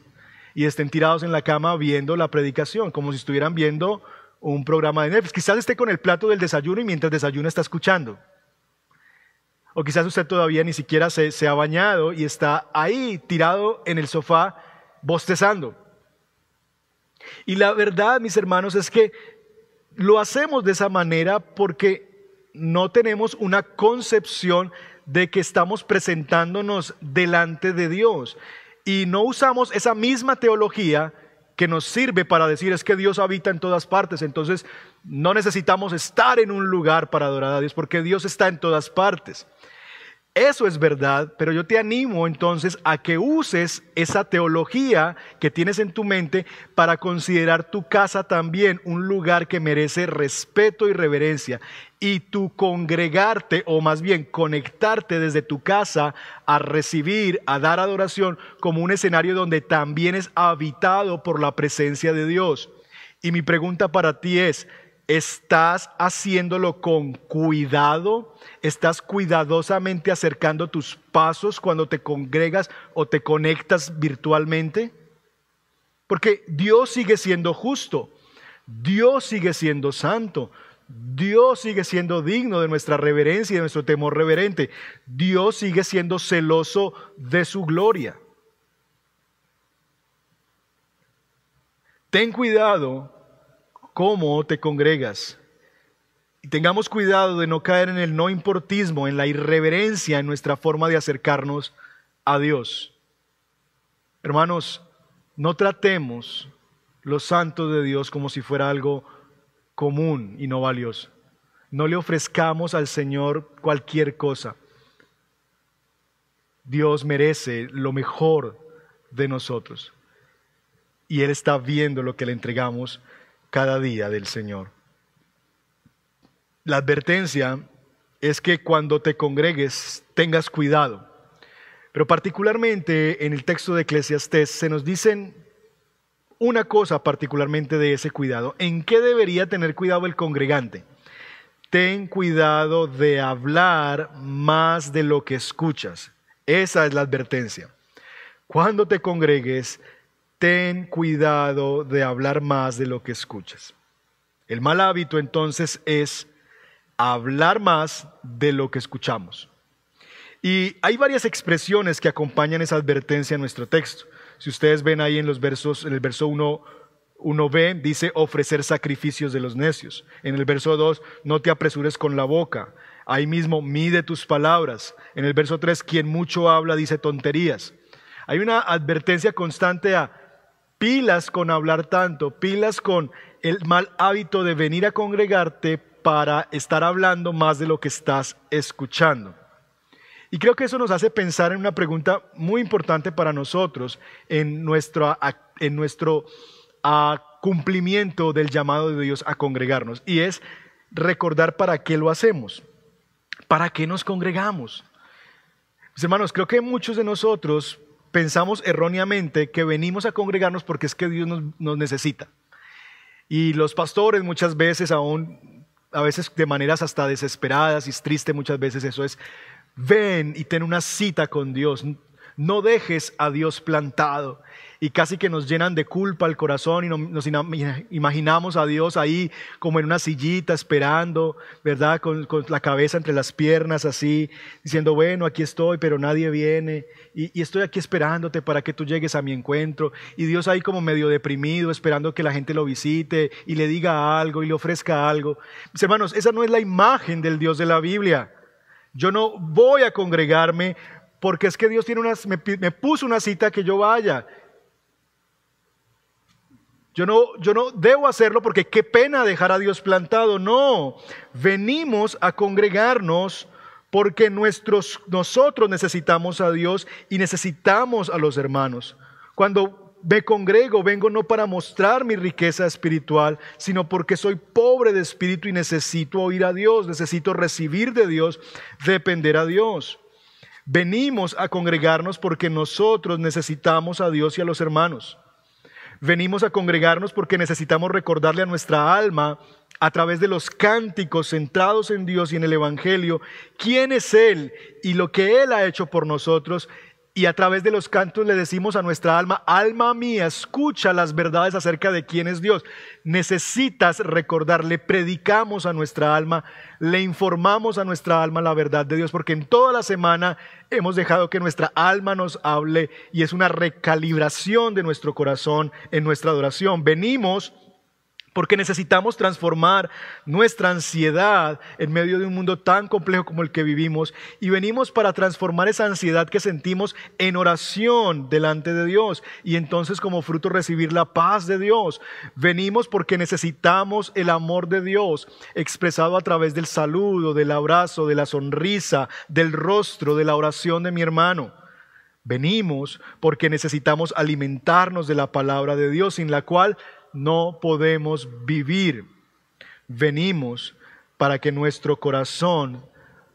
y 0.53 0.65
estén 0.65 0.89
tirados 0.89 1.23
en 1.23 1.31
la 1.31 1.41
cama 1.41 1.75
viendo 1.77 2.15
la 2.15 2.29
predicación, 2.29 2.91
como 2.91 3.11
si 3.11 3.17
estuvieran 3.17 3.55
viendo 3.55 4.03
un 4.39 4.65
programa 4.65 5.03
de 5.03 5.11
Netflix. 5.11 5.33
Quizás 5.33 5.57
esté 5.57 5.75
con 5.75 5.89
el 5.89 5.99
plato 5.99 6.27
del 6.29 6.39
desayuno 6.39 6.81
y 6.81 6.85
mientras 6.85 7.11
desayuno 7.11 7.47
está 7.47 7.61
escuchando. 7.61 8.19
O 9.79 9.83
quizás 9.83 10.07
usted 10.07 10.25
todavía 10.25 10.63
ni 10.63 10.73
siquiera 10.73 11.11
se, 11.11 11.47
ha 11.47 11.53
bañado 11.53 12.11
y 12.11 12.23
está 12.23 12.67
ahí 12.73 13.19
tirado 13.19 13.83
en 13.85 13.99
el 13.99 14.07
sofá 14.07 14.55
bostezando. 15.03 15.75
Y 17.45 17.57
la 17.57 17.73
verdad, 17.73 18.19
mis 18.19 18.35
hermanos, 18.37 18.73
es 18.73 18.89
que 18.89 19.11
lo 19.93 20.19
hacemos 20.19 20.63
de 20.63 20.71
esa 20.71 20.89
manera 20.89 21.39
porque 21.39 22.49
no 22.55 22.89
tenemos 22.89 23.35
una 23.35 23.61
concepción 23.61 24.71
de 25.05 25.29
que 25.29 25.41
estamos 25.41 25.83
presentándonos 25.83 26.95
delante 26.99 27.71
de 27.71 27.87
Dios. 27.87 28.35
Y 28.83 29.03
no 29.05 29.21
usamos 29.21 29.71
esa 29.75 29.93
misma 29.93 30.37
teología 30.37 31.13
que 31.55 31.67
nos 31.67 31.85
sirve 31.85 32.25
para 32.25 32.47
decir 32.47 32.71
es 32.71 32.83
que 32.83 32.95
Dios 32.95 33.19
habita 33.19 33.51
en 33.51 33.59
todas 33.59 33.85
partes. 33.85 34.23
Entonces 34.23 34.65
no 35.03 35.35
necesitamos 35.35 35.91
estar 35.91 36.39
en 36.39 36.49
un 36.49 36.67
lugar 36.67 37.11
para 37.11 37.27
adorar 37.27 37.53
a 37.53 37.59
Dios 37.59 37.75
porque 37.75 38.01
Dios 38.01 38.25
está 38.25 38.47
en 38.47 38.59
todas 38.59 38.89
partes. 38.89 39.45
Eso 40.37 40.67
es 40.67 40.77
verdad, 40.77 41.33
pero 41.39 41.51
yo 41.51 41.65
te 41.65 41.79
animo 41.79 42.27
entonces 42.27 42.77
a 42.83 43.01
que 43.01 43.17
uses 43.17 43.81
esa 43.95 44.23
teología 44.23 45.15
que 45.39 45.49
tienes 45.49 45.79
en 45.79 45.91
tu 45.91 46.03
mente 46.03 46.45
para 46.75 46.97
considerar 46.97 47.71
tu 47.71 47.87
casa 47.87 48.23
también 48.23 48.79
un 48.83 49.07
lugar 49.07 49.47
que 49.47 49.59
merece 49.59 50.05
respeto 50.05 50.87
y 50.87 50.93
reverencia 50.93 51.59
y 51.99 52.19
tu 52.19 52.55
congregarte 52.55 53.63
o 53.65 53.81
más 53.81 54.03
bien 54.03 54.25
conectarte 54.25 55.19
desde 55.19 55.41
tu 55.41 55.63
casa 55.63 56.13
a 56.45 56.59
recibir, 56.59 57.41
a 57.47 57.57
dar 57.57 57.79
adoración 57.79 58.37
como 58.59 58.83
un 58.83 58.91
escenario 58.91 59.33
donde 59.33 59.61
también 59.61 60.13
es 60.13 60.29
habitado 60.35 61.23
por 61.23 61.39
la 61.39 61.55
presencia 61.55 62.13
de 62.13 62.27
Dios. 62.27 62.69
Y 63.23 63.31
mi 63.31 63.41
pregunta 63.41 63.87
para 63.87 64.21
ti 64.21 64.37
es, 64.37 64.67
¿estás 65.07 65.89
haciéndolo 65.97 66.81
con 66.81 67.13
cuidado? 67.13 68.35
¿Estás 68.61 69.01
cuidadosamente 69.01 70.11
acercando 70.11 70.67
tus 70.67 70.97
pasos 71.11 71.59
cuando 71.59 71.87
te 71.87 71.99
congregas 71.99 72.69
o 72.93 73.07
te 73.07 73.23
conectas 73.23 73.99
virtualmente? 73.99 74.91
Porque 76.07 76.43
Dios 76.47 76.89
sigue 76.89 77.17
siendo 77.17 77.53
justo, 77.53 78.09
Dios 78.65 79.25
sigue 79.25 79.53
siendo 79.53 79.91
santo, 79.91 80.51
Dios 80.87 81.61
sigue 81.61 81.83
siendo 81.83 82.21
digno 82.21 82.61
de 82.61 82.67
nuestra 82.67 82.95
reverencia 82.97 83.53
y 83.53 83.57
de 83.57 83.61
nuestro 83.61 83.83
temor 83.83 84.15
reverente. 84.15 84.69
Dios 85.05 85.57
sigue 85.57 85.83
siendo 85.83 86.19
celoso 86.19 86.93
de 87.17 87.43
su 87.43 87.65
gloria. 87.65 88.17
Ten 92.09 92.31
cuidado 92.31 93.16
cómo 93.97 94.43
te 94.45 94.59
congregas. 94.59 95.39
Y 96.43 96.49
tengamos 96.49 96.87
cuidado 96.87 97.39
de 97.39 97.47
no 97.47 97.63
caer 97.63 97.89
en 97.89 97.97
el 97.97 98.15
no 98.15 98.29
importismo, 98.29 99.07
en 99.07 99.17
la 99.17 99.25
irreverencia 99.25 100.19
en 100.19 100.27
nuestra 100.27 100.55
forma 100.55 100.87
de 100.87 100.97
acercarnos 100.97 101.73
a 102.23 102.37
Dios. 102.37 102.93
Hermanos, 104.21 104.83
no 105.35 105.55
tratemos 105.55 106.47
los 107.01 107.23
santos 107.23 107.73
de 107.73 107.81
Dios 107.81 108.11
como 108.11 108.29
si 108.29 108.41
fuera 108.41 108.69
algo 108.69 109.03
común 109.73 110.35
y 110.37 110.45
no 110.45 110.61
valioso. 110.61 111.09
No 111.71 111.87
le 111.87 111.95
ofrezcamos 111.95 112.75
al 112.75 112.85
Señor 112.85 113.49
cualquier 113.61 114.15
cosa. 114.15 114.55
Dios 116.65 117.03
merece 117.03 117.67
lo 117.71 117.93
mejor 117.93 118.59
de 119.09 119.27
nosotros. 119.27 119.91
Y 121.07 121.23
Él 121.23 121.31
está 121.31 121.57
viendo 121.57 122.03
lo 122.03 122.15
que 122.15 122.27
le 122.27 122.33
entregamos 122.33 123.01
cada 123.49 123.79
día 123.79 124.09
del 124.09 124.27
Señor. 124.27 124.71
La 126.63 126.77
advertencia 126.77 127.59
es 128.21 128.41
que 128.41 128.61
cuando 128.63 129.01
te 129.01 129.15
congregues 129.15 130.03
tengas 130.13 130.49
cuidado. 130.49 131.07
Pero 131.91 132.07
particularmente 132.07 133.25
en 133.25 133.33
el 133.33 133.43
texto 133.43 133.73
de 133.73 133.83
Eclesiastés 133.83 134.49
se 134.51 134.69
nos 134.69 134.83
dicen 134.83 135.33
una 136.39 136.65
cosa 136.65 137.03
particularmente 137.03 137.77
de 137.77 137.93
ese 137.93 138.11
cuidado. 138.11 138.55
¿En 138.59 138.83
qué 138.83 139.01
debería 139.01 139.47
tener 139.47 139.75
cuidado 139.75 140.05
el 140.05 140.15
congregante? 140.15 140.83
Ten 141.69 142.07
cuidado 142.07 142.87
de 142.87 143.19
hablar 143.19 144.11
más 144.21 144.93
de 144.93 145.03
lo 145.03 145.23
que 145.25 145.35
escuchas. 145.35 146.11
Esa 146.45 146.85
es 146.85 146.93
la 146.93 147.01
advertencia. 147.01 147.69
Cuando 148.47 148.87
te 148.87 148.99
congregues, 148.99 149.81
ten 150.39 150.85
cuidado 150.85 151.83
de 151.83 152.03
hablar 152.03 152.41
más 152.41 152.77
de 152.77 152.85
lo 152.85 153.03
que 153.03 153.11
escuchas. 153.11 153.73
El 154.47 154.61
mal 154.61 154.79
hábito 154.79 155.19
entonces 155.19 155.81
es 155.85 156.27
hablar 156.97 157.59
más 157.59 158.07
de 158.23 158.53
lo 158.53 158.71
que 158.71 158.79
escuchamos. 158.79 159.49
Y 160.41 160.77
hay 160.81 160.97
varias 160.97 161.25
expresiones 161.25 161.99
que 161.99 162.07
acompañan 162.07 162.61
esa 162.61 162.75
advertencia 162.75 163.35
en 163.35 163.41
nuestro 163.41 163.67
texto. 163.67 164.05
Si 164.37 164.49
ustedes 164.49 164.83
ven 164.83 165.01
ahí 165.01 165.17
en 165.17 165.25
los 165.25 165.39
versos, 165.39 165.83
en 165.83 165.93
el 165.93 165.99
verso 165.99 166.27
1, 166.27 166.61
1b 167.19 167.81
dice 167.81 168.11
ofrecer 168.13 168.63
sacrificios 168.63 169.33
de 169.33 169.39
los 169.39 169.55
necios. 169.55 170.05
En 170.21 170.35
el 170.35 170.45
verso 170.45 170.77
2, 170.77 171.01
no 171.23 171.41
te 171.41 171.49
apresures 171.49 171.97
con 171.97 172.15
la 172.15 172.23
boca. 172.23 172.73
Ahí 173.05 173.25
mismo, 173.25 173.61
mide 173.61 174.03
tus 174.03 174.25
palabras. 174.25 174.93
En 175.15 175.25
el 175.25 175.33
verso 175.33 175.59
3, 175.59 175.83
quien 175.83 176.07
mucho 176.07 176.49
habla 176.49 176.75
dice 176.75 176.97
tonterías. 176.99 177.73
Hay 178.27 178.39
una 178.39 178.59
advertencia 178.59 179.31
constante 179.31 179.95
a 179.95 180.26
pilas 180.77 181.31
con 181.31 181.49
hablar 181.49 181.85
tanto, 181.85 182.31
pilas 182.31 182.81
con 182.81 183.11
el 183.41 183.59
mal 183.65 183.91
hábito 183.97 184.43
de 184.43 184.53
venir 184.53 184.85
a 184.85 184.91
congregarte 184.91 185.77
para 185.77 186.47
estar 186.51 186.83
hablando 186.83 187.33
más 187.33 187.59
de 187.59 187.67
lo 187.67 187.79
que 187.79 187.87
estás 187.87 188.37
escuchando. 188.49 189.35
Y 190.29 190.39
creo 190.39 190.55
que 190.55 190.65
eso 190.65 190.77
nos 190.77 190.91
hace 190.91 191.09
pensar 191.09 191.51
en 191.51 191.59
una 191.59 191.73
pregunta 191.73 192.21
muy 192.33 192.61
importante 192.61 193.11
para 193.11 193.33
nosotros 193.33 193.99
en 194.27 194.63
nuestro, 194.65 195.17
en 195.59 195.75
nuestro 195.75 196.25
cumplimiento 197.41 198.33
del 198.33 198.49
llamado 198.49 198.89
de 198.89 199.03
Dios 199.03 199.23
a 199.25 199.35
congregarnos. 199.35 200.03
Y 200.05 200.19
es 200.19 200.41
recordar 200.91 201.55
para 201.55 201.83
qué 201.83 201.97
lo 201.97 202.09
hacemos, 202.09 202.63
para 203.47 203.69
qué 203.69 203.87
nos 203.87 204.03
congregamos. 204.03 204.83
Mis 205.95 206.03
hermanos, 206.03 206.33
creo 206.33 206.47
que 206.47 206.61
muchos 206.61 206.97
de 206.97 207.03
nosotros 207.03 207.79
pensamos 208.11 208.63
erróneamente 208.65 209.51
que 209.51 209.63
venimos 209.63 210.05
a 210.05 210.11
congregarnos 210.11 210.63
porque 210.63 210.85
es 210.85 210.95
que 210.95 211.09
Dios 211.09 211.27
nos, 211.27 211.77
necesita. 211.77 212.29
Y 213.29 213.53
los 213.53 213.73
pastores 213.73 214.23
muchas 214.23 214.55
veces 214.55 214.91
aún, 214.91 215.65
a 215.91 216.01
veces 216.01 216.31
de 216.35 216.45
maneras 216.45 216.81
hasta 216.81 217.07
desesperadas 217.07 217.87
y 217.87 218.01
triste 218.01 218.33
muchas 218.33 218.59
veces 218.59 218.83
eso 218.83 219.03
es, 219.03 219.17
ven 219.75 220.33
y 220.35 220.45
ten 220.45 220.63
una 220.63 220.81
cita 220.81 221.27
con 221.27 221.53
Dios. 221.53 221.83
No 222.37 222.61
dejes 222.61 223.13
a 223.17 223.31
Dios 223.31 223.61
plantado 223.61 224.43
y 224.79 224.91
casi 224.91 225.17
que 225.17 225.27
nos 225.27 225.49
llenan 225.49 225.73
de 225.73 225.85
culpa 225.85 226.27
el 226.27 226.37
corazón 226.37 226.85
y 226.85 226.89
nos 226.89 227.25
imaginamos 227.89 228.57
a 228.57 228.67
Dios 228.67 228.95
ahí 228.95 229.31
como 229.57 229.79
en 229.79 229.85
una 229.85 229.97
sillita 229.97 230.53
esperando, 230.53 231.35
¿verdad? 231.63 231.99
Con, 231.99 232.27
la 232.47 232.59
cabeza 232.59 232.97
entre 232.97 233.13
las 233.13 233.31
piernas 233.31 233.85
así, 233.85 234.29
diciendo, 234.63 234.93
bueno, 234.93 235.25
aquí 235.25 235.41
estoy, 235.41 235.79
pero 235.79 235.97
nadie 235.97 236.29
viene 236.29 236.85
y, 237.15 237.31
y, 237.37 237.41
estoy 237.41 237.63
aquí 237.63 237.79
esperándote 237.79 238.43
para 238.43 238.61
que 238.61 238.73
tú 238.73 238.85
llegues 238.85 239.15
a 239.15 239.23
mi 239.23 239.33
encuentro. 239.33 239.91
Y 240.15 240.25
Dios 240.25 240.47
ahí 240.47 240.61
como 240.61 240.79
medio 240.79 241.09
deprimido, 241.09 241.71
esperando 241.71 242.13
que 242.13 242.21
la 242.21 242.31
gente 242.31 242.53
lo 242.53 242.65
visite 242.65 243.31
y 243.47 243.55
le 243.55 243.67
diga 243.67 244.19
algo 244.21 244.43
y 244.43 244.47
le 244.47 244.53
ofrezca 244.53 245.09
algo. 245.09 245.39
Mis 245.73 245.81
hermanos, 245.81 246.13
esa 246.13 246.31
no 246.31 246.43
es 246.43 246.51
la 246.51 246.59
imagen 246.59 247.23
del 247.23 247.39
Dios 247.39 247.57
de 247.57 247.65
la 247.65 247.79
Biblia. 247.79 248.31
Yo 248.93 249.11
no 249.11 249.37
voy 249.37 249.83
a 249.83 249.91
congregarme 249.91 250.75
porque 251.19 251.47
es 251.47 251.57
que 251.57 251.69
Dios 251.69 251.85
tiene 251.85 252.01
me, 252.01 252.57
me 252.59 252.71
puso 252.71 253.05
una 253.05 253.19
cita 253.19 253.51
que 253.51 253.63
yo 253.63 253.79
vaya. 253.79 254.25
Yo 256.97 257.05
no, 257.05 257.37
yo 257.39 257.53
no 257.53 257.69
debo 257.69 258.07
hacerlo 258.07 258.41
porque 258.41 258.65
qué 258.65 258.81
pena 258.81 259.23
dejar 259.23 259.51
a 259.51 259.59
Dios 259.59 259.81
plantado. 259.81 260.39
No, 260.39 260.95
venimos 261.31 262.17
a 262.21 262.31
congregarnos 262.31 263.47
porque 263.91 264.31
nuestros, 264.31 264.99
nosotros 265.05 265.69
necesitamos 265.69 266.41
a 266.41 266.51
Dios 266.51 266.87
y 267.07 267.19
necesitamos 267.19 268.09
a 268.09 268.17
los 268.17 268.35
hermanos. 268.37 268.97
Cuando 269.35 269.93
me 270.01 270.23
congrego, 270.23 270.81
vengo 270.81 271.11
no 271.11 271.23
para 271.23 271.45
mostrar 271.45 272.03
mi 272.03 272.15
riqueza 272.15 272.65
espiritual, 272.65 273.37
sino 273.57 273.87
porque 273.87 274.17
soy 274.17 274.35
pobre 274.35 274.91
de 274.91 275.01
espíritu 275.01 275.47
y 275.47 275.53
necesito 275.53 276.21
oír 276.21 276.45
a 276.45 276.53
Dios, 276.53 276.87
necesito 276.87 277.33
recibir 277.33 277.93
de 277.93 278.07
Dios, 278.07 278.39
depender 278.85 279.37
a 279.37 279.45
Dios. 279.45 279.99
Venimos 280.69 281.33
a 281.39 281.47
congregarnos 281.47 282.19
porque 282.19 282.49
nosotros 282.49 283.19
necesitamos 283.19 284.01
a 284.01 284.11
Dios 284.11 284.37
y 284.37 284.41
a 284.41 284.43
los 284.43 284.59
hermanos. 284.59 285.17
Venimos 286.01 286.43
a 286.43 286.49
congregarnos 286.49 287.13
porque 287.13 287.37
necesitamos 287.37 287.89
recordarle 287.89 288.41
a 288.41 288.45
nuestra 288.45 288.93
alma 288.93 289.39
a 289.79 289.91
través 289.91 290.19
de 290.19 290.27
los 290.27 290.49
cánticos 290.49 291.29
centrados 291.29 291.89
en 291.89 292.05
Dios 292.05 292.33
y 292.33 292.35
en 292.35 292.43
el 292.43 292.51
Evangelio 292.51 293.21
quién 293.57 293.93
es 293.93 294.13
Él 294.13 294.51
y 294.83 294.93
lo 294.93 295.09
que 295.09 295.41
Él 295.41 295.53
ha 295.53 295.65
hecho 295.65 295.85
por 295.85 296.05
nosotros. 296.05 296.67
Y 297.17 297.25
a 297.25 297.33
través 297.33 297.63
de 297.63 297.71
los 297.71 297.89
cantos 297.89 298.27
le 298.27 298.35
decimos 298.35 298.75
a 298.75 298.83
nuestra 298.83 299.17
alma, 299.17 299.41
alma 299.47 299.95
mía, 299.95 300.27
escucha 300.27 300.93
las 300.93 301.15
verdades 301.15 301.55
acerca 301.55 301.91
de 301.91 302.05
quién 302.05 302.27
es 302.27 302.43
Dios. 302.43 302.63
Necesitas 303.03 304.01
recordar, 304.01 304.63
le 304.63 304.77
predicamos 304.77 305.65
a 305.65 305.73
nuestra 305.73 306.15
alma, 306.15 306.43
le 306.77 307.01
informamos 307.01 307.79
a 307.79 307.85
nuestra 307.85 308.21
alma 308.21 308.43
la 308.43 308.53
verdad 308.53 308.85
de 308.85 308.97
Dios, 308.97 309.09
porque 309.09 309.33
en 309.33 309.47
toda 309.47 309.73
la 309.73 309.81
semana 309.81 310.37
hemos 310.69 310.95
dejado 310.95 311.31
que 311.31 311.39
nuestra 311.39 311.71
alma 311.73 312.13
nos 312.13 312.39
hable 312.43 312.91
y 313.11 313.23
es 313.23 313.33
una 313.33 313.47
recalibración 313.47 314.75
de 314.75 314.83
nuestro 314.83 315.15
corazón 315.15 315.71
en 315.89 316.03
nuestra 316.03 316.29
adoración. 316.29 316.83
Venimos 316.83 317.51
porque 318.37 318.55
necesitamos 318.55 319.17
transformar 319.17 319.89
nuestra 320.27 320.69
ansiedad 320.69 321.59
en 321.79 321.91
medio 321.91 322.19
de 322.19 322.27
un 322.27 322.35
mundo 322.35 322.59
tan 322.59 322.87
complejo 322.87 323.25
como 323.25 323.41
el 323.41 323.49
que 323.49 323.63
vivimos 323.63 324.13
y 324.39 324.51
venimos 324.51 324.91
para 324.91 325.11
transformar 325.11 325.69
esa 325.69 325.87
ansiedad 325.87 326.29
que 326.29 326.39
sentimos 326.39 326.95
en 327.17 327.35
oración 327.35 328.29
delante 328.29 328.75
de 328.75 328.85
Dios 328.85 329.23
y 329.43 329.55
entonces 329.55 329.99
como 329.99 330.21
fruto 330.21 330.49
recibir 330.49 330.93
la 330.93 331.05
paz 331.05 331.47
de 331.47 331.57
Dios. 331.57 331.99
Venimos 332.35 332.87
porque 332.87 333.17
necesitamos 333.17 334.11
el 334.13 334.29
amor 334.29 334.67
de 334.67 334.81
Dios 334.81 335.27
expresado 335.55 336.15
a 336.15 336.21
través 336.21 336.53
del 336.53 336.67
saludo, 336.67 337.33
del 337.33 337.49
abrazo, 337.49 338.05
de 338.05 338.13
la 338.13 338.27
sonrisa, 338.27 339.09
del 339.29 339.51
rostro, 339.51 340.15
de 340.15 340.25
la 340.25 340.35
oración 340.35 340.83
de 340.83 340.91
mi 340.91 341.01
hermano. 341.01 341.53
Venimos 342.23 342.99
porque 343.21 343.49
necesitamos 343.49 344.13
alimentarnos 344.15 345.07
de 345.07 345.15
la 345.15 345.31
palabra 345.31 345.77
de 345.77 345.89
Dios, 345.89 346.15
sin 346.15 346.29
la 346.29 346.41
cual 346.41 346.77
no 347.13 347.59
podemos 347.61 348.27
vivir. 348.45 349.05
Venimos 349.87 350.75
para 351.17 351.39
que 351.39 351.51
nuestro 351.51 351.97
corazón 351.97 352.85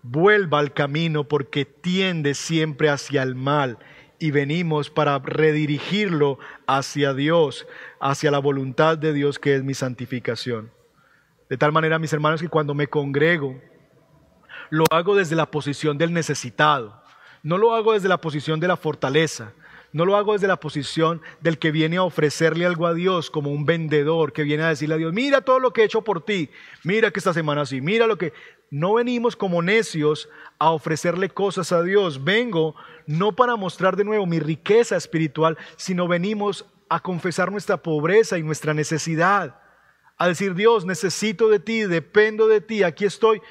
vuelva 0.02 0.58
al 0.58 0.72
camino 0.72 1.24
porque 1.24 1.64
tiende 1.64 2.34
siempre 2.34 2.88
hacia 2.88 3.22
el 3.22 3.34
mal 3.34 3.78
y 4.18 4.30
venimos 4.30 4.88
para 4.88 5.18
redirigirlo 5.18 6.38
hacia 6.66 7.12
Dios, 7.12 7.66
hacia 8.00 8.30
la 8.30 8.38
voluntad 8.38 8.96
de 8.96 9.12
Dios 9.12 9.38
que 9.38 9.56
es 9.56 9.64
mi 9.64 9.74
santificación. 9.74 10.70
De 11.50 11.56
tal 11.56 11.72
manera, 11.72 11.98
mis 11.98 12.12
hermanos, 12.12 12.40
que 12.40 12.48
cuando 12.48 12.72
me 12.72 12.86
congrego, 12.86 13.60
lo 14.70 14.84
hago 14.90 15.16
desde 15.16 15.36
la 15.36 15.50
posición 15.50 15.98
del 15.98 16.12
necesitado, 16.12 17.02
no 17.42 17.58
lo 17.58 17.74
hago 17.74 17.94
desde 17.94 18.08
la 18.08 18.20
posición 18.20 18.60
de 18.60 18.68
la 18.68 18.76
fortaleza, 18.76 19.52
no 19.92 20.04
lo 20.04 20.16
hago 20.16 20.32
desde 20.32 20.48
la 20.48 20.60
posición 20.60 21.20
del 21.40 21.58
que 21.58 21.70
viene 21.70 21.98
a 21.98 22.02
ofrecerle 22.02 22.66
algo 22.66 22.86
a 22.86 22.94
Dios 22.94 23.30
como 23.30 23.50
un 23.50 23.66
vendedor 23.66 24.32
que 24.32 24.42
viene 24.42 24.62
a 24.62 24.68
decirle 24.68 24.94
a 24.94 24.98
Dios, 24.98 25.12
mira 25.12 25.42
todo 25.42 25.58
lo 25.58 25.72
que 25.72 25.82
he 25.82 25.84
hecho 25.84 26.02
por 26.02 26.24
ti, 26.24 26.50
mira 26.84 27.10
que 27.10 27.20
esta 27.20 27.34
semana 27.34 27.66
sí, 27.66 27.80
mira 27.80 28.06
lo 28.06 28.18
que... 28.18 28.32
No 28.72 28.94
venimos 28.94 29.36
como 29.36 29.60
necios 29.60 30.30
a 30.58 30.70
ofrecerle 30.70 31.28
cosas 31.28 31.72
a 31.72 31.82
Dios. 31.82 32.24
Vengo 32.24 32.74
no 33.06 33.36
para 33.36 33.56
mostrar 33.56 33.96
de 33.96 34.04
nuevo 34.04 34.24
mi 34.24 34.38
riqueza 34.38 34.96
espiritual, 34.96 35.58
sino 35.76 36.08
venimos 36.08 36.64
a 36.88 37.00
confesar 37.00 37.52
nuestra 37.52 37.76
pobreza 37.76 38.38
y 38.38 38.42
nuestra 38.42 38.72
necesidad. 38.72 39.60
A 40.16 40.26
decir, 40.26 40.54
Dios, 40.54 40.86
necesito 40.86 41.50
de 41.50 41.58
ti, 41.58 41.82
dependo 41.82 42.46
de 42.46 42.62
ti, 42.62 42.82
aquí 42.82 43.04
estoy. 43.04 43.42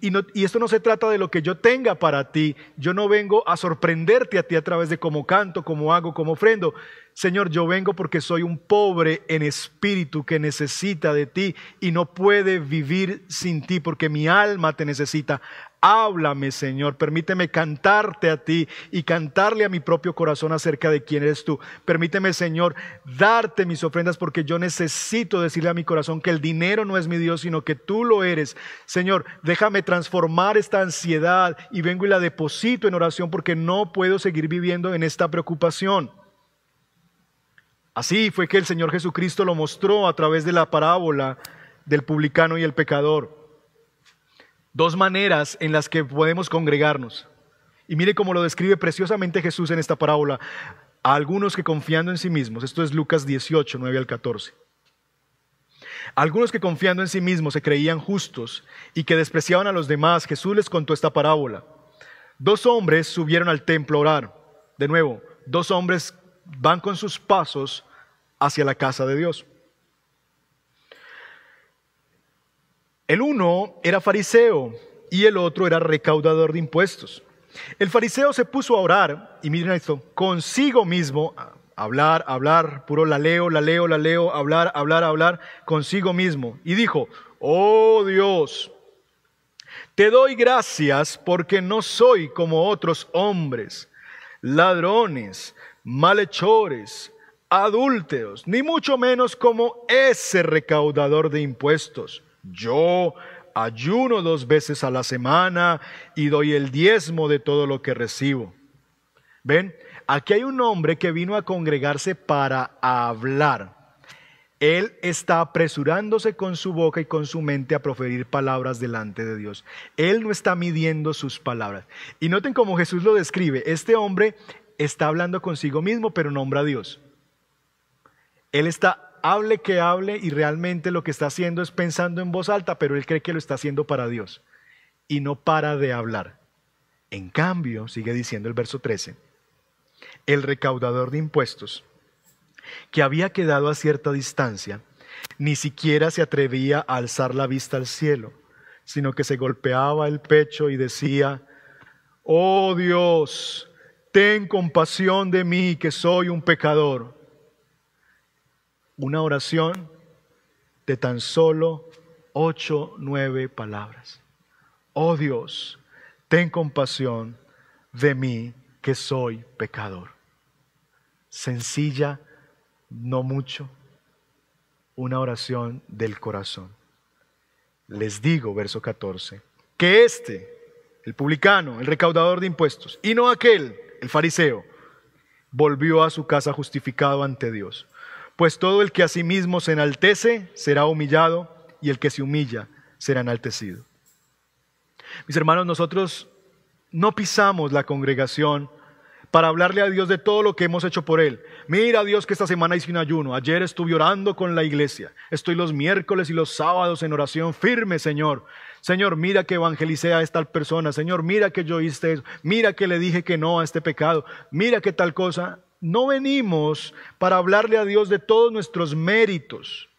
Y, 0.00 0.44
esto 0.44 0.58
no 0.58 0.68
se 0.68 0.80
trata 0.80 1.08
de 1.08 1.18
lo 1.18 1.30
que 1.30 1.42
yo 1.42 1.56
tenga 1.56 1.94
para 1.94 2.32
ti. 2.32 2.54
Yo 2.76 2.92
no 2.92 3.08
vengo 3.08 3.48
a 3.48 3.56
sorprenderte 3.56 4.38
a 4.38 4.42
ti 4.42 4.56
a 4.56 4.62
través 4.62 4.88
de 4.88 4.98
cómo 4.98 5.26
canto, 5.26 5.62
cómo 5.64 5.94
hago, 5.94 6.12
cómo 6.12 6.32
ofrendo. 6.32 6.74
Señor, 7.14 7.48
yo 7.48 7.66
vengo 7.66 7.94
porque 7.94 8.20
soy 8.20 8.42
un 8.42 8.58
pobre 8.58 9.22
en 9.28 9.42
espíritu 9.42 10.24
que 10.24 10.38
necesita 10.38 11.14
de 11.14 11.26
ti 11.26 11.54
y 11.80 11.92
no 11.92 12.12
puede 12.12 12.58
vivir 12.58 13.24
sin 13.28 13.66
ti 13.66 13.80
porque 13.80 14.08
mi 14.08 14.28
alma 14.28 14.74
te 14.74 14.84
necesita. 14.84 15.40
Háblame, 15.86 16.50
Señor. 16.50 16.96
Permíteme 16.96 17.50
cantarte 17.50 18.30
a 18.30 18.38
ti 18.38 18.66
y 18.90 19.02
cantarle 19.02 19.66
a 19.66 19.68
mi 19.68 19.80
propio 19.80 20.14
corazón 20.14 20.52
acerca 20.52 20.88
de 20.88 21.04
quién 21.04 21.22
eres 21.22 21.44
tú. 21.44 21.60
Permíteme, 21.84 22.32
Señor, 22.32 22.74
darte 23.04 23.66
mis 23.66 23.84
ofrendas 23.84 24.16
porque 24.16 24.44
yo 24.44 24.58
necesito 24.58 25.42
decirle 25.42 25.68
a 25.68 25.74
mi 25.74 25.84
corazón 25.84 26.22
que 26.22 26.30
el 26.30 26.40
dinero 26.40 26.86
no 26.86 26.96
es 26.96 27.06
mi 27.06 27.18
Dios, 27.18 27.42
sino 27.42 27.64
que 27.64 27.74
tú 27.74 28.02
lo 28.02 28.24
eres. 28.24 28.56
Señor, 28.86 29.26
déjame 29.42 29.82
transformar 29.82 30.56
esta 30.56 30.80
ansiedad 30.80 31.54
y 31.70 31.82
vengo 31.82 32.06
y 32.06 32.08
la 32.08 32.18
deposito 32.18 32.88
en 32.88 32.94
oración 32.94 33.30
porque 33.30 33.54
no 33.54 33.92
puedo 33.92 34.18
seguir 34.18 34.48
viviendo 34.48 34.94
en 34.94 35.02
esta 35.02 35.30
preocupación. 35.30 36.10
Así 37.92 38.30
fue 38.30 38.48
que 38.48 38.56
el 38.56 38.64
Señor 38.64 38.90
Jesucristo 38.90 39.44
lo 39.44 39.54
mostró 39.54 40.08
a 40.08 40.16
través 40.16 40.46
de 40.46 40.52
la 40.52 40.70
parábola 40.70 41.36
del 41.84 42.04
publicano 42.04 42.56
y 42.56 42.62
el 42.62 42.72
pecador. 42.72 43.43
Dos 44.74 44.96
maneras 44.96 45.56
en 45.60 45.70
las 45.70 45.88
que 45.88 46.04
podemos 46.04 46.50
congregarnos. 46.50 47.28
Y 47.86 47.94
mire 47.94 48.12
cómo 48.16 48.34
lo 48.34 48.42
describe 48.42 48.76
preciosamente 48.76 49.40
Jesús 49.40 49.70
en 49.70 49.78
esta 49.78 49.94
parábola. 49.94 50.40
A 51.04 51.14
algunos 51.14 51.54
que 51.54 51.62
confiando 51.62 52.10
en 52.10 52.18
sí 52.18 52.28
mismos, 52.28 52.64
esto 52.64 52.82
es 52.82 52.92
Lucas 52.92 53.24
18, 53.24 53.78
9 53.78 53.98
al 53.98 54.06
14. 54.08 54.52
algunos 56.16 56.50
que 56.50 56.58
confiando 56.58 57.02
en 57.02 57.08
sí 57.08 57.20
mismos 57.20 57.54
se 57.54 57.62
creían 57.62 58.00
justos 58.00 58.64
y 58.94 59.04
que 59.04 59.14
despreciaban 59.14 59.68
a 59.68 59.72
los 59.72 59.86
demás, 59.86 60.24
Jesús 60.26 60.56
les 60.56 60.68
contó 60.68 60.92
esta 60.92 61.12
parábola. 61.12 61.64
Dos 62.38 62.66
hombres 62.66 63.06
subieron 63.06 63.48
al 63.48 63.62
templo 63.62 63.98
a 63.98 64.00
orar. 64.00 64.34
De 64.76 64.88
nuevo, 64.88 65.22
dos 65.46 65.70
hombres 65.70 66.14
van 66.44 66.80
con 66.80 66.96
sus 66.96 67.20
pasos 67.20 67.84
hacia 68.40 68.64
la 68.64 68.74
casa 68.74 69.06
de 69.06 69.14
Dios. 69.14 69.46
El 73.06 73.20
uno 73.20 73.74
era 73.82 74.00
fariseo 74.00 74.72
y 75.10 75.26
el 75.26 75.36
otro 75.36 75.66
era 75.66 75.78
recaudador 75.78 76.52
de 76.52 76.58
impuestos. 76.58 77.22
El 77.78 77.90
fariseo 77.90 78.32
se 78.32 78.44
puso 78.44 78.76
a 78.76 78.80
orar, 78.80 79.38
y 79.42 79.50
miren 79.50 79.72
esto, 79.72 80.02
consigo 80.14 80.84
mismo, 80.84 81.34
hablar, 81.76 82.24
hablar, 82.26 82.86
puro 82.86 83.04
la 83.04 83.18
leo, 83.18 83.50
la 83.50 83.60
leo, 83.60 83.86
la 83.86 83.98
leo, 83.98 84.34
hablar, 84.34 84.72
hablar, 84.74 85.04
hablar, 85.04 85.40
consigo 85.66 86.12
mismo. 86.12 86.58
Y 86.64 86.74
dijo, 86.74 87.08
oh 87.38 88.04
Dios, 88.04 88.72
te 89.94 90.10
doy 90.10 90.34
gracias 90.34 91.18
porque 91.18 91.60
no 91.60 91.82
soy 91.82 92.28
como 92.30 92.68
otros 92.68 93.06
hombres, 93.12 93.88
ladrones, 94.40 95.54
malhechores, 95.84 97.12
adúlteros, 97.50 98.46
ni 98.46 98.62
mucho 98.62 98.96
menos 98.98 99.36
como 99.36 99.84
ese 99.88 100.42
recaudador 100.42 101.30
de 101.30 101.42
impuestos. 101.42 102.23
Yo 102.44 103.14
ayuno 103.54 104.22
dos 104.22 104.46
veces 104.46 104.84
a 104.84 104.90
la 104.90 105.02
semana 105.02 105.80
y 106.14 106.28
doy 106.28 106.52
el 106.52 106.70
diezmo 106.70 107.28
de 107.28 107.38
todo 107.38 107.66
lo 107.66 107.82
que 107.82 107.94
recibo. 107.94 108.54
¿Ven? 109.42 109.74
Aquí 110.06 110.34
hay 110.34 110.44
un 110.44 110.60
hombre 110.60 110.96
que 110.96 111.12
vino 111.12 111.36
a 111.36 111.42
congregarse 111.42 112.14
para 112.14 112.78
hablar. 112.80 113.84
Él 114.60 114.96
está 115.02 115.40
apresurándose 115.40 116.36
con 116.36 116.56
su 116.56 116.72
boca 116.72 117.00
y 117.00 117.04
con 117.04 117.26
su 117.26 117.42
mente 117.42 117.74
a 117.74 117.82
proferir 117.82 118.26
palabras 118.26 118.80
delante 118.80 119.24
de 119.24 119.36
Dios. 119.36 119.64
Él 119.96 120.22
no 120.22 120.30
está 120.30 120.54
midiendo 120.54 121.12
sus 121.12 121.38
palabras. 121.38 121.84
Y 122.20 122.28
noten 122.28 122.54
cómo 122.54 122.76
Jesús 122.76 123.02
lo 123.02 123.14
describe. 123.14 123.62
Este 123.66 123.96
hombre 123.96 124.36
está 124.78 125.08
hablando 125.08 125.42
consigo 125.42 125.82
mismo, 125.82 126.12
pero 126.12 126.30
nombra 126.30 126.60
a 126.60 126.64
Dios. 126.64 127.00
Él 128.52 128.66
está, 128.66 129.10
hable 129.24 129.56
que 129.56 129.80
hable 129.80 130.18
y 130.22 130.28
realmente 130.28 130.90
lo 130.90 131.02
que 131.02 131.10
está 131.10 131.26
haciendo 131.26 131.62
es 131.62 131.70
pensando 131.70 132.20
en 132.20 132.30
voz 132.30 132.50
alta, 132.50 132.78
pero 132.78 132.94
él 132.94 133.06
cree 133.06 133.22
que 133.22 133.32
lo 133.32 133.38
está 133.38 133.54
haciendo 133.54 133.86
para 133.86 134.06
Dios. 134.06 134.42
Y 135.08 135.20
no 135.20 135.34
para 135.34 135.78
de 135.78 135.94
hablar. 135.94 136.38
En 137.10 137.30
cambio, 137.30 137.88
sigue 137.88 138.12
diciendo 138.12 138.50
el 138.50 138.54
verso 138.54 138.80
13, 138.80 139.16
el 140.26 140.42
recaudador 140.42 141.10
de 141.10 141.18
impuestos, 141.18 141.84
que 142.90 143.02
había 143.02 143.30
quedado 143.30 143.70
a 143.70 143.74
cierta 143.74 144.12
distancia, 144.12 144.82
ni 145.38 145.56
siquiera 145.56 146.10
se 146.10 146.20
atrevía 146.20 146.84
a 146.86 146.96
alzar 146.96 147.34
la 147.34 147.46
vista 147.46 147.78
al 147.78 147.86
cielo, 147.86 148.34
sino 148.84 149.14
que 149.14 149.24
se 149.24 149.38
golpeaba 149.38 150.06
el 150.06 150.20
pecho 150.20 150.68
y 150.68 150.76
decía, 150.76 151.40
oh 152.24 152.74
Dios, 152.74 153.70
ten 154.12 154.46
compasión 154.48 155.30
de 155.30 155.44
mí 155.44 155.76
que 155.76 155.90
soy 155.90 156.28
un 156.28 156.42
pecador. 156.42 157.23
Una 158.96 159.22
oración 159.22 159.90
de 160.86 160.96
tan 160.96 161.20
solo 161.20 161.90
ocho, 162.32 162.94
nueve 162.98 163.48
palabras. 163.48 164.20
Oh 164.92 165.16
Dios, 165.16 165.78
ten 166.28 166.50
compasión 166.50 167.36
de 167.92 168.14
mí 168.14 168.54
que 168.80 168.94
soy 168.94 169.44
pecador. 169.56 170.10
Sencilla, 171.28 172.20
no 172.90 173.22
mucho, 173.22 173.68
una 174.94 175.18
oración 175.18 175.82
del 175.88 176.20
corazón. 176.20 176.70
Les 177.88 178.22
digo, 178.22 178.54
verso 178.54 178.80
14, 178.80 179.42
que 179.76 180.04
este, 180.04 180.56
el 181.04 181.14
publicano, 181.14 181.80
el 181.80 181.86
recaudador 181.86 182.40
de 182.40 182.46
impuestos, 182.46 183.00
y 183.02 183.14
no 183.14 183.28
aquel, 183.28 183.76
el 184.00 184.08
fariseo, 184.08 184.64
volvió 185.50 186.02
a 186.02 186.10
su 186.10 186.26
casa 186.26 186.52
justificado 186.52 187.22
ante 187.24 187.50
Dios. 187.50 187.86
Pues 188.36 188.58
todo 188.58 188.82
el 188.82 188.92
que 188.92 189.02
a 189.02 189.08
sí 189.08 189.22
mismo 189.22 189.60
se 189.60 189.72
enaltece 189.72 190.50
será 190.54 190.86
humillado 190.86 191.54
y 191.80 191.90
el 191.90 191.98
que 191.98 192.10
se 192.10 192.22
humilla 192.22 192.68
será 192.98 193.20
enaltecido. 193.20 193.84
Mis 195.26 195.36
hermanos, 195.36 195.66
nosotros 195.66 196.28
no 196.90 197.12
pisamos 197.12 197.72
la 197.72 197.84
congregación 197.84 198.70
para 199.30 199.48
hablarle 199.48 199.82
a 199.82 199.90
Dios 199.90 200.08
de 200.08 200.16
todo 200.16 200.44
lo 200.44 200.54
que 200.54 200.64
hemos 200.64 200.84
hecho 200.84 201.04
por 201.04 201.20
Él. 201.20 201.40
Mira 201.66 202.04
Dios 202.04 202.24
que 202.24 202.34
esta 202.34 202.46
semana 202.46 202.76
hice 202.76 202.92
un 202.92 202.98
ayuno. 202.98 203.34
Ayer 203.34 203.62
estuve 203.62 203.92
orando 203.92 204.36
con 204.36 204.54
la 204.54 204.62
iglesia. 204.62 205.12
Estoy 205.30 205.56
los 205.56 205.72
miércoles 205.72 206.30
y 206.30 206.32
los 206.32 206.54
sábados 206.54 207.02
en 207.02 207.12
oración 207.12 207.52
firme, 207.52 207.98
Señor. 207.98 208.44
Señor, 208.80 209.16
mira 209.16 209.42
que 209.42 209.54
evangelicé 209.54 210.14
a 210.14 210.22
esta 210.22 210.44
persona. 210.44 210.92
Señor, 210.92 211.24
mira 211.24 211.50
que 211.50 211.64
yo 211.64 211.80
hice 211.80 212.12
eso. 212.12 212.24
Mira 212.44 212.74
que 212.74 212.86
le 212.86 213.00
dije 213.00 213.24
que 213.24 213.36
no 213.36 213.58
a 213.58 213.64
este 213.64 213.80
pecado. 213.80 214.24
Mira 214.52 214.80
que 214.80 214.92
tal 214.92 215.14
cosa. 215.14 215.58
No 215.84 216.06
venimos 216.06 216.94
para 217.18 217.36
hablarle 217.36 217.76
a 217.76 217.84
Dios 217.84 218.08
de 218.08 218.18
todos 218.18 218.50
nuestros 218.50 218.94
méritos. 218.94 219.90